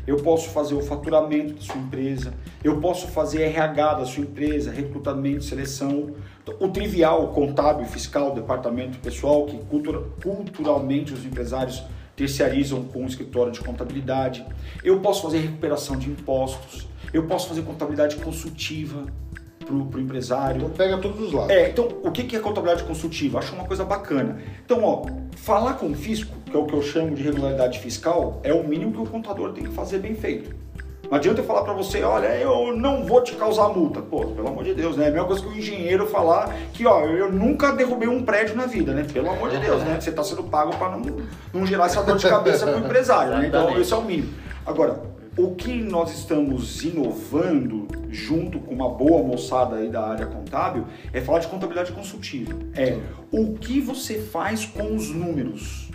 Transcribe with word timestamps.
eu 0.09 0.17
posso 0.17 0.49
fazer 0.49 0.73
o 0.73 0.81
faturamento 0.81 1.53
da 1.53 1.61
sua 1.61 1.77
empresa, 1.77 2.33
eu 2.63 2.81
posso 2.81 3.07
fazer 3.09 3.43
RH 3.43 3.93
da 3.93 4.05
sua 4.07 4.23
empresa, 4.23 4.71
recrutamento, 4.71 5.43
seleção, 5.43 6.15
o 6.59 6.67
trivial, 6.69 7.27
contábil, 7.27 7.85
fiscal, 7.85 8.33
departamento 8.33 8.97
pessoal, 8.97 9.45
que 9.45 9.55
cultura, 9.65 10.01
culturalmente 10.23 11.13
os 11.13 11.23
empresários 11.23 11.83
terciarizam 12.15 12.83
com 12.85 13.03
o 13.03 13.05
escritório 13.05 13.51
de 13.51 13.59
contabilidade. 13.59 14.43
Eu 14.83 14.99
posso 14.99 15.21
fazer 15.21 15.41
recuperação 15.41 15.95
de 15.95 16.09
impostos, 16.09 16.87
eu 17.13 17.27
posso 17.27 17.47
fazer 17.47 17.61
contabilidade 17.61 18.15
consultiva 18.15 19.05
para 19.65 19.75
o 19.75 20.01
empresário. 20.01 20.57
Então 20.57 20.69
pega 20.69 20.97
todos 20.97 21.19
os 21.21 21.33
lados. 21.33 21.49
É, 21.49 21.69
então 21.69 21.87
o 22.03 22.11
que 22.11 22.35
é 22.35 22.39
contabilidade 22.39 22.83
consultiva? 22.83 23.39
Acho 23.39 23.53
uma 23.53 23.65
coisa 23.65 23.83
bacana. 23.83 24.39
Então, 24.65 24.83
ó, 24.83 25.05
falar 25.37 25.73
com 25.73 25.87
o 25.87 25.95
fisco, 25.95 26.35
que 26.45 26.55
é 26.55 26.59
o 26.59 26.65
que 26.65 26.73
eu 26.73 26.81
chamo 26.81 27.15
de 27.15 27.23
regularidade 27.23 27.79
fiscal, 27.79 28.39
é 28.43 28.53
o 28.53 28.63
mínimo 28.63 28.91
que 28.91 29.01
o 29.01 29.05
contador 29.05 29.53
tem 29.53 29.63
que 29.63 29.71
fazer 29.71 29.99
bem 29.99 30.15
feito. 30.15 30.55
Não 31.09 31.17
adianta 31.17 31.41
eu 31.41 31.43
falar 31.43 31.63
para 31.63 31.73
você, 31.73 32.03
olha, 32.03 32.27
eu 32.35 32.75
não 32.77 33.03
vou 33.03 33.23
te 33.23 33.33
causar 33.35 33.69
multa. 33.69 33.99
Pô, 33.99 34.27
pelo 34.27 34.47
amor 34.47 34.63
de 34.63 34.75
Deus, 34.75 34.95
né? 34.95 35.05
É 35.05 35.07
a 35.07 35.11
mesma 35.11 35.25
coisa 35.25 35.41
que 35.41 35.49
o 35.49 35.57
engenheiro 35.57 36.05
falar 36.05 36.55
que, 36.71 36.85
ó, 36.85 37.01
eu 37.01 37.31
nunca 37.31 37.71
derrubei 37.71 38.07
um 38.07 38.23
prédio 38.23 38.55
na 38.55 38.67
vida, 38.67 38.93
né? 38.93 39.07
Pelo 39.11 39.31
amor 39.31 39.49
de 39.49 39.57
Deus, 39.57 39.81
né? 39.81 39.97
Você 39.99 40.11
está 40.11 40.23
sendo 40.23 40.43
pago 40.43 40.75
para 40.77 40.91
não, 40.91 41.17
não 41.51 41.65
gerar 41.65 41.87
essa 41.87 42.03
dor 42.03 42.15
de 42.15 42.29
cabeça 42.29 42.67
para 42.67 42.75
o 42.75 42.79
empresário, 42.85 43.37
né? 43.39 43.47
Então, 43.47 43.79
esse 43.79 43.91
é 43.91 43.97
o 43.97 44.03
mínimo. 44.03 44.31
Agora, 44.63 45.01
o 45.39 45.55
que 45.55 45.73
nós 45.81 46.13
estamos 46.13 46.83
inovando 46.83 47.87
junto 48.09 48.59
com 48.59 48.75
uma 48.75 48.89
boa 48.89 49.23
moçada 49.23 49.77
aí 49.77 49.89
da 49.89 50.05
área 50.05 50.25
contábil 50.25 50.85
é 51.13 51.21
falar 51.21 51.39
de 51.39 51.47
contabilidade 51.47 51.93
consultiva. 51.93 52.53
É 52.75 52.97
o 53.31 53.53
que 53.53 53.79
você 53.79 54.19
faz 54.19 54.65
com 54.65 54.93
os 54.93 55.09
números. 55.09 55.89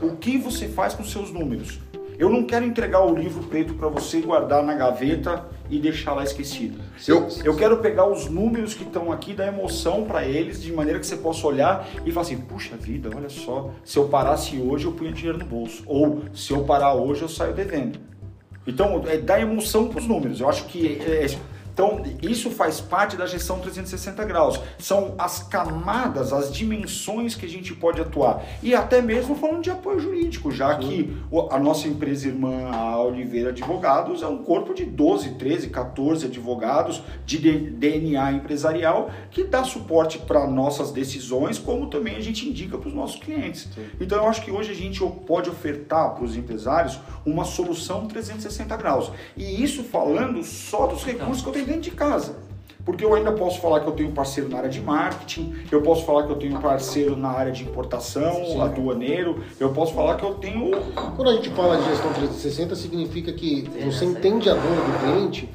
O 0.00 0.16
que 0.16 0.38
você 0.38 0.68
faz 0.68 0.94
com 0.94 1.02
seus 1.02 1.32
números? 1.32 1.80
Eu 2.16 2.30
não 2.30 2.44
quero 2.44 2.64
entregar 2.64 3.04
o 3.04 3.12
livro 3.12 3.42
preto 3.42 3.74
para 3.74 3.88
você 3.88 4.20
guardar 4.20 4.62
na 4.62 4.74
gaveta 4.74 5.44
e 5.68 5.80
deixar 5.80 6.14
lá 6.14 6.22
esquecido. 6.22 6.80
Eu, 7.08 7.28
eu 7.44 7.56
quero 7.56 7.78
pegar 7.78 8.06
os 8.08 8.30
números 8.30 8.72
que 8.72 8.84
estão 8.84 9.10
aqui, 9.10 9.34
dar 9.34 9.48
emoção 9.48 10.04
para 10.04 10.24
eles, 10.24 10.62
de 10.62 10.72
maneira 10.72 11.00
que 11.00 11.06
você 11.06 11.16
possa 11.16 11.44
olhar 11.46 11.86
e 12.06 12.12
falar 12.12 12.24
assim: 12.24 12.38
puxa 12.38 12.76
vida, 12.76 13.10
olha 13.14 13.28
só, 13.28 13.70
se 13.84 13.98
eu 13.98 14.08
parasse 14.08 14.58
hoje 14.58 14.86
eu 14.86 14.92
punha 14.92 15.12
dinheiro 15.12 15.38
no 15.38 15.44
bolso. 15.44 15.82
Ou 15.86 16.22
se 16.32 16.52
eu 16.52 16.62
parar 16.64 16.94
hoje 16.94 17.22
eu 17.22 17.28
saio 17.28 17.52
devendo. 17.52 17.98
Então, 18.66 19.04
é 19.06 19.16
dar 19.16 19.40
emoção 19.40 19.88
para 19.88 20.00
os 20.00 20.06
números. 20.06 20.40
Eu 20.40 20.48
acho 20.48 20.64
que 20.64 20.98
é, 21.00 21.24
é 21.24 21.55
então, 21.76 22.02
isso 22.22 22.50
faz 22.50 22.80
parte 22.80 23.18
da 23.18 23.26
gestão 23.26 23.58
360 23.58 24.24
graus. 24.24 24.58
São 24.78 25.14
as 25.18 25.42
camadas, 25.42 26.32
as 26.32 26.50
dimensões 26.50 27.34
que 27.34 27.44
a 27.44 27.48
gente 27.48 27.74
pode 27.74 28.00
atuar. 28.00 28.42
E 28.62 28.74
até 28.74 29.02
mesmo 29.02 29.34
falando 29.34 29.60
de 29.60 29.70
apoio 29.70 30.00
jurídico, 30.00 30.50
já 30.50 30.74
que 30.76 31.14
a 31.50 31.58
nossa 31.58 31.86
empresa 31.86 32.28
irmã, 32.28 32.70
a 32.72 32.98
Oliveira 33.02 33.50
Advogados, 33.50 34.22
é 34.22 34.26
um 34.26 34.38
corpo 34.38 34.72
de 34.72 34.86
12, 34.86 35.32
13, 35.32 35.68
14 35.68 36.24
advogados 36.24 37.02
de 37.26 37.36
DNA 37.36 38.32
empresarial 38.32 39.10
que 39.30 39.44
dá 39.44 39.62
suporte 39.62 40.18
para 40.20 40.46
nossas 40.46 40.90
decisões, 40.92 41.58
como 41.58 41.90
também 41.90 42.16
a 42.16 42.20
gente 42.20 42.48
indica 42.48 42.78
para 42.78 42.88
os 42.88 42.94
nossos 42.94 43.20
clientes. 43.20 43.68
Sim. 43.74 43.84
Então, 44.00 44.16
eu 44.16 44.26
acho 44.26 44.40
que 44.40 44.50
hoje 44.50 44.72
a 44.72 44.74
gente 44.74 45.04
pode 45.26 45.50
ofertar 45.50 46.14
para 46.14 46.24
os 46.24 46.38
empresários 46.38 46.98
uma 47.26 47.44
solução 47.44 48.06
360 48.06 48.74
graus. 48.78 49.12
E 49.36 49.62
isso 49.62 49.84
falando 49.84 50.42
só 50.42 50.86
dos 50.86 51.04
recursos 51.04 51.42
que 51.42 51.48
eu 51.50 51.52
tenho 51.52 51.65
dentro 51.66 51.82
de 51.82 51.90
casa. 51.90 52.36
Porque 52.84 53.04
eu 53.04 53.12
ainda 53.14 53.32
posso 53.32 53.60
falar 53.60 53.80
que 53.80 53.88
eu 53.88 53.92
tenho 53.92 54.12
parceiro 54.12 54.48
na 54.48 54.58
área 54.58 54.70
de 54.70 54.80
marketing, 54.80 55.52
eu 55.72 55.82
posso 55.82 56.04
falar 56.04 56.22
que 56.22 56.30
eu 56.30 56.36
tenho 56.36 56.56
parceiro 56.60 57.16
na 57.16 57.30
área 57.30 57.50
de 57.50 57.64
importação, 57.64 58.44
Sim. 58.44 58.60
aduaneiro, 58.60 59.40
eu 59.58 59.70
posso 59.70 59.92
falar 59.92 60.14
que 60.14 60.22
eu 60.24 60.34
tenho. 60.34 60.70
Quando 61.16 61.30
a 61.30 61.34
gente 61.34 61.50
fala 61.50 61.76
de 61.78 61.84
gestão 61.88 62.12
360, 62.12 62.76
significa 62.76 63.32
que 63.32 63.68
você 63.84 64.04
entende 64.04 64.48
a 64.48 64.54
dor 64.54 64.62
do 64.62 64.98
cliente 65.00 65.48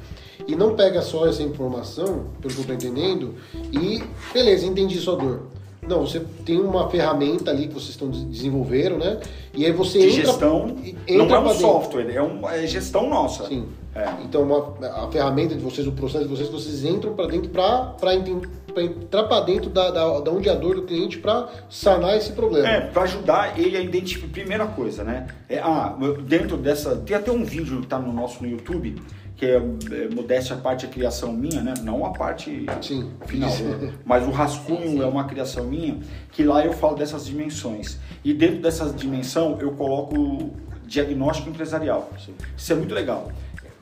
e 0.46 0.54
não 0.54 0.74
pega 0.74 1.00
só 1.00 1.26
essa 1.26 1.42
informação, 1.42 2.26
pelo 2.42 2.52
que 2.52 2.60
eu 2.60 2.60
estou 2.60 2.74
entendendo, 2.74 3.34
e 3.72 4.02
beleza, 4.34 4.66
entendi 4.66 4.98
sua 4.98 5.16
dor. 5.16 5.44
Não, 5.80 6.06
você 6.06 6.20
tem 6.44 6.60
uma 6.60 6.88
ferramenta 6.90 7.50
ali 7.50 7.66
que 7.66 7.74
vocês 7.74 7.90
estão 7.90 8.08
des- 8.10 8.22
desenvolveram, 8.24 8.98
né? 8.98 9.18
E 9.54 9.64
aí 9.64 9.72
você 9.72 9.98
De 10.00 10.06
entra, 10.20 10.26
gestão, 10.26 10.76
e- 10.84 11.16
não 11.16 11.24
entra 11.24 11.36
é 11.38 11.40
um 11.40 11.54
software, 11.54 12.10
é, 12.14 12.22
um, 12.22 12.48
é 12.48 12.66
gestão 12.66 13.08
nossa. 13.08 13.48
Sim. 13.48 13.66
É. 13.94 14.22
Então 14.24 14.42
uma, 14.42 15.04
a 15.04 15.10
ferramenta 15.10 15.54
de 15.54 15.60
vocês, 15.60 15.86
o 15.86 15.92
processo 15.92 16.24
de 16.24 16.30
vocês, 16.30 16.48
vocês 16.48 16.84
entram 16.84 17.14
para 17.14 17.26
dentro 17.26 17.50
para 17.50 18.82
entrar 18.82 19.24
para 19.24 19.40
dentro 19.40 19.68
da, 19.68 19.90
da, 19.90 20.20
da 20.20 20.30
onde 20.30 20.48
é 20.48 20.52
a 20.52 20.54
dor 20.54 20.76
do 20.76 20.82
cliente 20.82 21.18
para 21.18 21.48
sanar 21.68 22.16
esse 22.16 22.32
problema. 22.32 22.66
É, 22.66 22.80
para 22.80 23.02
ajudar 23.02 23.58
ele 23.58 23.76
a 23.76 23.80
identificar. 23.80 24.32
Primeira 24.32 24.66
coisa, 24.66 25.04
né? 25.04 25.26
É, 25.48 25.58
ah, 25.58 25.94
dentro 26.24 26.56
dessa. 26.56 26.96
Tem 26.96 27.14
até 27.14 27.30
um 27.30 27.44
vídeo 27.44 27.82
que 27.82 27.86
tá 27.86 27.98
no 27.98 28.12
nosso 28.12 28.42
no 28.42 28.48
YouTube, 28.48 28.96
que 29.36 29.44
é, 29.44 29.56
é 29.56 30.08
modéstia 30.14 30.56
a 30.56 30.58
parte 30.58 30.86
a 30.86 30.88
criação 30.88 31.32
minha, 31.32 31.60
né? 31.60 31.74
Não 31.82 32.04
a 32.06 32.10
parte 32.10 32.64
Sim. 32.80 33.10
final, 33.26 33.50
né? 33.50 33.92
mas 34.06 34.26
o 34.26 34.30
rascunho 34.30 35.02
é 35.02 35.06
uma 35.06 35.24
criação 35.24 35.64
minha, 35.64 35.98
que 36.30 36.42
lá 36.42 36.64
eu 36.64 36.72
falo 36.72 36.96
dessas 36.96 37.26
dimensões. 37.26 37.98
E 38.24 38.32
dentro 38.32 38.62
dessa 38.62 38.88
dimensão 38.88 39.58
eu 39.60 39.72
coloco 39.72 40.50
diagnóstico 40.86 41.50
empresarial. 41.50 42.10
Sim. 42.24 42.34
Isso 42.56 42.72
é 42.72 42.76
muito 42.76 42.94
legal. 42.94 43.30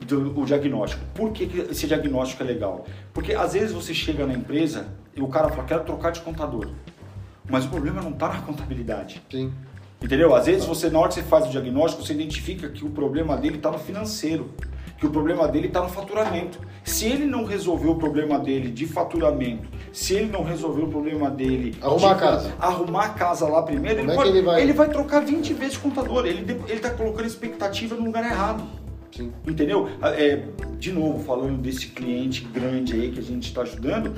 Do- 0.05 0.39
o 0.39 0.45
diagnóstico. 0.45 1.03
Por 1.13 1.31
que, 1.31 1.45
que 1.47 1.59
esse 1.71 1.87
diagnóstico 1.87 2.43
é 2.43 2.45
legal? 2.45 2.85
Porque 3.13 3.33
às 3.33 3.53
vezes 3.53 3.71
você 3.71 3.93
chega 3.93 4.25
na 4.25 4.33
empresa 4.33 4.87
e 5.15 5.21
o 5.21 5.27
cara 5.27 5.49
fala, 5.49 5.63
quero 5.63 5.83
trocar 5.83 6.11
de 6.11 6.21
contador. 6.21 6.67
Mas 7.49 7.65
o 7.65 7.69
problema 7.69 8.01
não 8.01 8.11
está 8.11 8.29
na 8.29 8.41
contabilidade. 8.41 9.21
Sim. 9.31 9.51
Entendeu? 10.01 10.33
Às 10.35 10.45
vezes 10.47 10.65
você, 10.65 10.89
na 10.89 10.99
hora 10.99 11.09
que 11.09 11.15
você 11.15 11.23
faz 11.23 11.45
o 11.45 11.49
diagnóstico, 11.49 12.03
você 12.03 12.13
identifica 12.13 12.69
que 12.69 12.83
o 12.83 12.89
problema 12.89 13.37
dele 13.37 13.57
está 13.57 13.69
no 13.71 13.77
financeiro, 13.77 14.49
que 14.97 15.05
o 15.05 15.11
problema 15.11 15.47
dele 15.47 15.67
está 15.67 15.81
no 15.81 15.89
faturamento. 15.89 16.59
Se 16.83 17.05
ele 17.05 17.25
não 17.25 17.43
resolver 17.45 17.87
o 17.87 17.95
problema 17.95 18.39
dele 18.39 18.71
de 18.71 18.87
faturamento, 18.87 19.67
se 19.93 20.15
ele 20.15 20.31
não 20.31 20.43
resolver 20.43 20.81
o 20.83 20.87
problema 20.87 21.29
dele 21.29 21.75
Arrumar 21.81 21.99
de- 21.99 22.05
a 22.13 22.15
casa. 22.15 22.53
arrumar 22.59 23.05
a 23.05 23.09
casa 23.09 23.47
lá 23.47 23.61
primeiro, 23.61 23.99
Como 23.99 24.09
ele, 24.09 24.13
é 24.13 24.15
pode- 24.15 24.29
ele 24.29 24.41
vai- 24.41 24.61
ele 24.61 24.73
vai 24.73 24.89
trocar 24.89 25.19
20 25.19 25.53
vezes 25.53 25.77
contador. 25.77 26.25
Ele 26.25 26.43
de- 26.43 26.53
ele 26.65 26.73
está 26.73 26.89
colocando 26.89 27.27
expectativa 27.27 27.95
no 27.95 28.05
lugar 28.05 28.23
errado. 28.23 28.63
Sim. 29.11 29.31
Entendeu? 29.47 29.89
É, 30.01 30.43
de 30.79 30.91
novo, 30.91 31.23
falando 31.23 31.61
desse 31.61 31.87
cliente 31.87 32.45
grande 32.45 32.93
aí 32.93 33.11
que 33.11 33.19
a 33.19 33.23
gente 33.23 33.47
está 33.47 33.61
ajudando, 33.61 34.15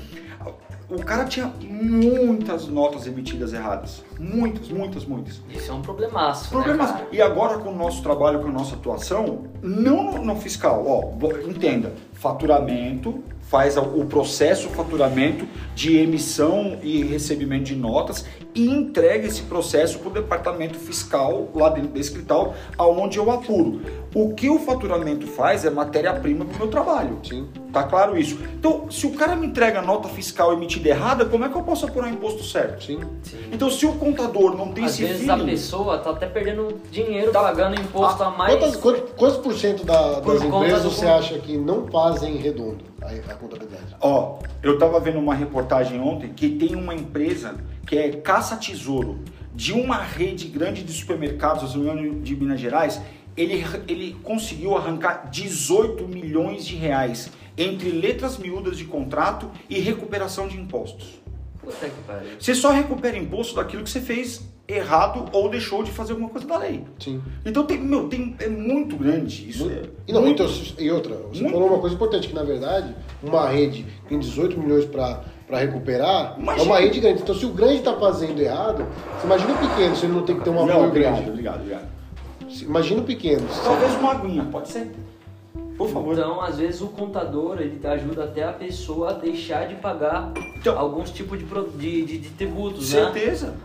o 0.90 1.04
cara 1.04 1.26
tinha 1.26 1.52
muitas 1.62 2.68
notas 2.68 3.08
emitidas 3.08 3.54
erradas. 3.54 4.04
Muitas, 4.20 4.70
muitas, 4.70 5.06
muitas. 5.06 5.42
Isso 5.50 5.72
é 5.72 5.74
um 5.74 5.82
problemaço. 5.82 6.56
Né, 6.56 6.78
cara? 6.78 7.08
e 7.12 7.22
agora 7.22 7.58
com 7.58 7.72
o 7.72 7.76
nosso 7.76 8.04
trabalho, 8.04 8.40
com 8.42 8.50
a 8.50 8.52
nossa 8.52 8.76
atuação, 8.76 9.46
não 9.62 10.24
no, 10.24 10.36
fiscal, 10.36 10.86
ó, 10.86 11.48
entenda, 11.48 11.94
faturamento, 12.14 13.24
faz 13.54 13.78
a- 13.78 13.82
o 13.82 14.04
processo 14.06 14.68
faturamento 14.70 15.46
de 15.76 15.96
emissão 15.98 16.80
e 16.82 17.04
recebimento 17.04 17.66
de 17.66 17.76
notas 17.76 18.26
e 18.56 18.68
entrega 18.68 19.28
esse 19.28 19.44
processo 19.44 20.00
para 20.00 20.10
o 20.10 20.12
departamento 20.12 20.76
fiscal 20.80 21.48
lá 21.54 21.70
dentro 21.70 21.92
da 21.92 22.00
escrital, 22.00 22.56
aonde 22.76 23.20
eu 23.20 23.30
apuro. 23.30 23.82
O 24.16 24.34
que 24.34 24.50
o 24.50 24.58
faturamento 24.58 25.28
faz 25.28 25.66
é 25.66 25.70
matéria-prima 25.70 26.46
para 26.46 26.56
o 26.56 26.60
meu 26.62 26.68
trabalho. 26.68 27.20
Sim. 27.24 27.48
Tá 27.72 27.84
claro 27.84 28.18
isso? 28.18 28.40
Então, 28.58 28.90
se 28.90 29.06
o 29.06 29.12
cara 29.12 29.36
me 29.36 29.46
entrega 29.46 29.80
a 29.80 29.82
nota 29.84 30.08
fiscal 30.10 30.52
emitida 30.54 30.90
errada, 30.90 31.24
como 31.26 31.46
é 31.46 31.50
que 31.50 31.56
eu 31.56 31.62
posso 31.62 31.86
apurar 31.86 32.08
o 32.10 32.14
imposto 32.14 32.44
certo? 32.44 32.84
Sim. 32.86 33.00
Sim. 33.22 33.38
Então, 33.52 33.70
se 33.70 33.86
o 33.86 33.94
contador 33.94 34.56
não 34.58 34.72
tem 34.72 34.86
Às 34.86 34.94
esse 34.94 35.04
vezes 35.06 35.30
a 35.30 35.36
feeling, 35.36 35.52
pessoa 35.52 36.00
tá 36.00 36.10
até 36.10 36.26
perdendo 36.26 36.80
dinheiro 36.92 37.32
pagando 37.32 37.80
imposto 37.80 38.24
a 38.24 38.32
mais. 38.32 38.52
Quantas, 38.56 38.76
quantos, 38.78 39.04
quantos 39.16 39.38
por 39.38 39.54
cento 39.54 39.86
da- 39.86 40.20
das 40.22 40.42
empresas 40.42 40.84
do 40.84 40.90
você 40.90 41.06
acha 41.06 41.38
que 41.38 41.56
não 41.56 41.86
fazem 41.88 42.38
redondo 42.38 42.93
a, 43.04 43.34
a 43.34 43.36
contabilidade? 43.36 43.96
Ó, 44.00 44.40
eu 44.62 44.78
tava 44.78 45.00
vendo 45.00 45.20
uma 45.20 45.36
reportagem 45.36 46.00
ontem 46.00 46.32
que 46.34 46.50
tem 46.50 46.76
uma 46.76 46.96
empresa 46.96 47.56
que 47.86 47.98
é 47.98 48.12
caça-tesouro 48.12 49.20
de 49.54 49.74
uma 49.74 49.98
rede 49.98 50.48
grande 50.48 50.84
de 50.84 50.92
supermercados, 50.92 51.76
engano, 51.76 52.22
de 52.22 52.36
Minas 52.36 52.60
Gerais. 52.60 53.02
Ele, 53.36 53.64
ele 53.88 54.16
conseguiu 54.24 54.76
arrancar 54.76 55.30
18 55.30 56.08
milhões 56.08 56.66
de 56.66 56.76
reais 56.76 57.32
entre 57.58 57.90
letras 57.90 58.38
miúdas 58.38 58.78
de 58.78 58.86
contrato 58.86 59.50
e 59.70 59.80
recuperação 59.80 60.48
de 60.48 60.60
impostos. 60.60 61.23
Puta 61.64 61.86
que 61.90 62.02
pariu. 62.06 62.30
Você 62.40 62.54
só 62.56 62.72
recupera 62.72 63.18
imposto 63.18 63.56
daquilo 63.56 63.84
que 63.84 63.90
você 63.90 64.02
fez 64.02 64.42
errado 64.68 65.26
ou 65.34 65.50
deixou 65.50 65.84
de 65.84 65.92
fazer 65.92 66.14
alguma 66.14 66.30
coisa 66.30 66.48
da 66.48 66.58
lei. 66.58 66.84
Sim. 67.00 67.22
Então 67.46 67.66
tem, 67.66 67.80
meu, 67.80 68.08
tem, 68.08 68.36
é 68.40 68.48
muito 68.48 68.96
grande 68.96 69.50
isso. 69.50 69.70
É 69.70 69.82
E, 70.08 70.14
não, 70.14 70.22
muito- 70.22 70.42
então, 70.44 70.56
e 70.80 70.90
outra, 70.92 71.16
você 71.16 71.42
muito- 71.42 71.54
falou 71.54 71.70
uma 71.70 71.80
coisa 71.80 71.96
importante, 71.96 72.28
que 72.30 72.34
na 72.34 72.44
verdade, 72.44 72.96
uma 73.22 73.48
rede 73.50 73.84
que 74.04 74.10
tem 74.10 74.20
18 74.20 74.58
milhões 74.60 74.86
para 74.86 75.22
recuperar, 75.50 76.36
Imagina. 76.40 76.64
é 76.64 76.66
uma 76.66 76.80
rede 76.80 77.00
grande. 77.02 77.22
Então, 77.22 77.36
se 77.36 77.46
o 77.46 77.50
grande 77.50 77.76
está 77.80 77.94
fazendo 77.98 78.40
errado, 78.42 78.86
você 79.20 79.26
imagina 79.26 79.54
o 79.54 79.58
pequeno, 79.58 79.96
se 79.96 80.06
ele 80.06 80.14
não 80.14 80.24
tem 80.24 80.38
que 80.38 80.44
ter 80.44 80.50
um 80.50 80.60
apoio 80.60 80.74
Não, 80.74 80.88
obrigado, 80.88 81.14
grande. 81.16 81.30
obrigado, 81.30 81.60
obrigado. 81.62 81.94
Imagina 82.62 83.02
o 83.02 83.04
pequeno. 83.04 83.48
Talvez 83.64 83.96
uma 83.96 84.12
aguinha, 84.12 84.46
pode 84.46 84.70
ser? 84.70 84.92
Por 85.78 85.90
favor. 85.90 86.14
Então, 86.14 86.42
às 86.42 86.58
vezes 86.58 86.82
o 86.82 86.88
contador 86.88 87.60
ele 87.60 87.80
ajuda 87.86 88.26
até 88.26 88.44
a 88.44 88.54
pessoa 88.54 89.10
a 89.10 89.14
deixar 89.14 89.68
de 89.68 89.76
pagar 89.76 90.32
Então- 90.56 90.78
alguns 90.78 91.10
tipos 91.10 91.40
de, 91.40 91.46
de, 91.78 92.06
de, 92.06 92.18
de 92.20 92.30
tributos, 92.30 92.94
né? 92.94 93.04
Certeza. 93.04 93.56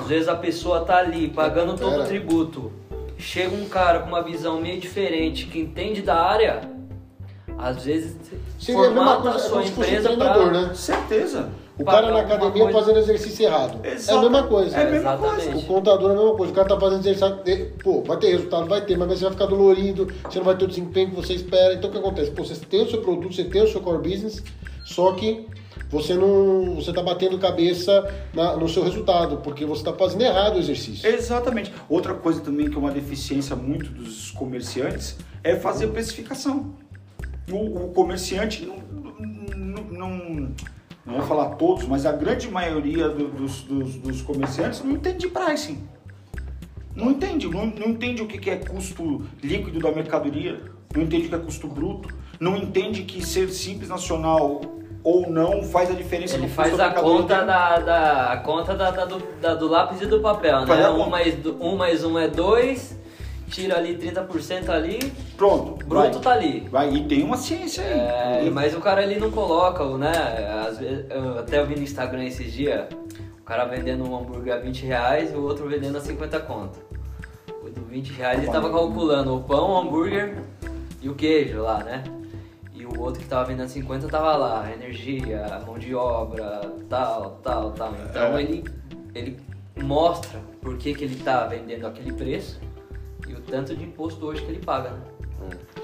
Às 0.00 0.06
vezes 0.06 0.28
a 0.28 0.36
pessoa 0.36 0.84
tá 0.84 0.98
ali 0.98 1.28
pagando 1.28 1.76
todo 1.76 2.02
o 2.02 2.04
tributo. 2.06 2.72
Chega 3.18 3.54
um 3.56 3.68
cara 3.68 4.00
com 4.00 4.08
uma 4.08 4.22
visão 4.22 4.60
meio 4.60 4.78
diferente, 4.80 5.46
que 5.46 5.58
entende 5.58 6.02
da 6.02 6.20
área, 6.20 6.60
às 7.58 7.82
vezes 7.84 8.14
Seria 8.60 8.80
a 8.80 8.84
mesma 8.84 9.04
formata 9.04 9.30
coisa, 9.30 9.36
a 9.36 9.40
é 9.40 9.48
sua 9.48 9.64
empresa 9.64 10.16
pra... 10.16 10.50
né? 10.50 10.74
Certeza. 10.74 11.48
O 11.78 11.84
cara 11.84 12.10
na 12.10 12.20
academia 12.20 12.62
coisa. 12.64 12.78
fazendo 12.78 12.98
exercício 13.00 13.44
errado. 13.44 13.80
É 13.82 13.90
a 13.90 13.94
Exato. 13.94 14.20
mesma 14.22 14.42
coisa. 14.44 14.76
É 14.76 14.82
a 14.82 14.90
mesma 14.90 15.12
Exatamente. 15.14 15.56
O 15.56 15.62
contador 15.66 16.10
é 16.10 16.14
a 16.14 16.16
mesma 16.16 16.34
coisa. 16.36 16.52
O 16.52 16.54
cara 16.56 16.68
tá 16.68 16.80
fazendo 16.80 17.00
exercício. 17.00 17.72
Pô, 17.82 18.02
vai 18.02 18.16
ter 18.16 18.30
resultado, 18.30 18.66
vai 18.66 18.80
ter, 18.84 18.96
mas 18.96 19.08
você 19.08 19.24
vai 19.24 19.32
ficar 19.32 19.46
dolorido, 19.46 20.08
você 20.24 20.38
não 20.38 20.46
vai 20.46 20.56
ter 20.56 20.64
o 20.64 20.68
desempenho 20.68 21.10
que 21.10 21.16
você 21.16 21.34
espera. 21.34 21.74
Então 21.74 21.90
o 21.90 21.92
que 21.92 21.98
acontece? 21.98 22.30
Pô, 22.30 22.44
você 22.44 22.54
tem 22.64 22.82
o 22.82 22.90
seu 22.90 23.02
produto, 23.02 23.34
você 23.34 23.44
tem 23.44 23.62
o 23.62 23.68
seu 23.68 23.80
core 23.80 23.98
business, 24.08 24.42
só 24.86 25.12
que 25.12 25.46
você 25.90 26.14
não. 26.14 26.76
Você 26.76 26.92
tá 26.94 27.02
batendo 27.02 27.38
cabeça 27.38 28.10
na- 28.32 28.56
no 28.56 28.68
seu 28.68 28.82
resultado, 28.82 29.36
porque 29.38 29.66
você 29.66 29.84
tá 29.84 29.92
fazendo 29.92 30.22
errado 30.22 30.56
o 30.56 30.58
exercício. 30.58 31.06
Exatamente. 31.08 31.72
Outra 31.90 32.14
coisa 32.14 32.40
também 32.40 32.70
que 32.70 32.74
é 32.76 32.78
uma 32.78 32.90
deficiência 32.90 33.54
muito 33.54 33.90
dos 33.90 34.30
comerciantes 34.30 35.16
é 35.44 35.54
fazer 35.56 35.88
precificação. 35.88 36.72
O, 37.52 37.84
o 37.84 37.88
comerciante 37.92 38.64
não, 38.66 38.76
não, 39.56 39.84
não, 40.08 40.48
não 41.06 41.14
vou 41.18 41.22
falar 41.26 41.50
todos, 41.56 41.86
mas 41.86 42.04
a 42.04 42.12
grande 42.12 42.50
maioria 42.50 43.08
do- 43.08 43.28
dos, 43.28 43.62
dos, 43.62 43.94
dos 43.96 44.22
comerciantes 44.22 44.82
não 44.82 44.92
entende 44.92 45.18
de 45.18 45.28
pricing. 45.28 45.78
Não 46.94 47.10
entende, 47.10 47.46
não, 47.48 47.66
não 47.66 47.88
entende 47.88 48.22
o 48.22 48.26
que 48.26 48.48
é 48.50 48.56
custo 48.56 49.22
líquido 49.42 49.78
da 49.78 49.92
mercadoria, 49.92 50.60
não 50.94 51.02
entende 51.02 51.26
o 51.26 51.28
que 51.28 51.34
é 51.34 51.38
custo 51.38 51.68
bruto, 51.68 52.08
não 52.40 52.56
entende 52.56 53.02
que 53.02 53.24
ser 53.24 53.48
simples 53.50 53.88
nacional 53.90 54.60
ou 55.04 55.30
não 55.30 55.62
faz 55.62 55.90
a 55.90 55.92
diferença 55.94 56.34
Ele 56.36 56.44
no 56.46 56.48
faz 56.52 56.70
custo 56.70 56.78
da 56.84 56.90
a 56.90 56.94
conta, 57.02 57.44
da, 57.44 57.78
da, 57.78 58.32
a 58.32 58.36
conta 58.38 58.74
da, 58.74 58.90
da- 58.90 59.04
do, 59.04 59.22
da- 59.40 59.54
do 59.54 59.68
lápis 59.68 60.00
e 60.00 60.06
do 60.06 60.20
papel, 60.20 60.66
Faz 60.66 60.80
né? 60.80 60.88
Um 60.90 61.08
mais, 61.08 61.34
um 61.60 61.76
mais 61.76 62.02
um 62.04 62.18
é 62.18 62.26
dois, 62.28 62.98
tira 63.48 63.76
ali 63.76 63.96
30% 63.96 64.68
ali, 64.68 64.98
Pronto, 65.36 65.84
bruto 65.86 66.12
vai. 66.12 66.20
tá 66.20 66.32
ali. 66.32 66.60
Vai, 66.70 66.92
e 66.94 67.04
tem 67.04 67.22
uma 67.22 67.36
ciência 67.36 67.82
aí. 67.84 68.46
É, 68.46 68.50
mas 68.50 68.74
o 68.74 68.80
cara 68.80 69.02
ele 69.02 69.18
não 69.20 69.30
coloca, 69.30 69.84
né? 69.96 70.12
Às 70.68 70.78
vezes, 70.78 71.06
eu 71.10 71.38
até 71.38 71.58
eu 71.60 71.66
vi 71.66 71.76
no 71.76 71.82
Instagram 71.82 72.24
esses 72.24 72.52
dias, 72.52 72.86
o 73.40 73.44
cara 73.44 73.64
vendendo 73.64 74.04
um 74.08 74.16
hambúrguer 74.16 74.54
a 74.54 74.58
20 74.58 74.84
reais 74.86 75.32
e 75.32 75.36
o 75.36 75.42
outro 75.42 75.68
vendendo 75.68 75.96
a 75.96 76.00
50 76.00 76.40
conto. 76.40 76.78
O 77.62 77.70
do 77.70 77.82
20 77.82 78.12
reais 78.12 78.38
ele 78.42 78.50
tava 78.50 78.70
calculando 78.70 79.34
o 79.36 79.42
pão, 79.42 79.70
o 79.70 79.76
hambúrguer 79.78 80.36
e 81.02 81.08
o 81.08 81.14
queijo 81.14 81.60
lá, 81.62 81.82
né? 81.84 82.02
E 82.74 82.84
o 82.84 83.00
outro 83.00 83.20
que 83.22 83.26
tava 83.28 83.44
vendendo 83.44 83.68
50 83.68 84.06
tava 84.08 84.36
lá, 84.36 84.70
energia, 84.72 85.46
mão 85.66 85.78
de 85.78 85.94
obra, 85.94 86.60
tal, 86.88 87.40
tal, 87.42 87.70
tal. 87.72 87.94
Então 88.10 88.36
É. 88.36 88.42
ele, 88.42 88.64
ele 89.14 89.38
mostra 89.82 90.40
por 90.60 90.76
que, 90.76 90.92
que 90.94 91.04
ele 91.04 91.16
tá 91.16 91.46
vendendo 91.46 91.86
aquele 91.86 92.12
preço 92.12 92.60
e 93.28 93.34
o 93.34 93.40
tanto 93.40 93.76
de 93.76 93.84
imposto 93.84 94.24
hoje 94.26 94.42
que 94.42 94.50
ele 94.50 94.64
paga, 94.64 94.90
né? 94.90 95.00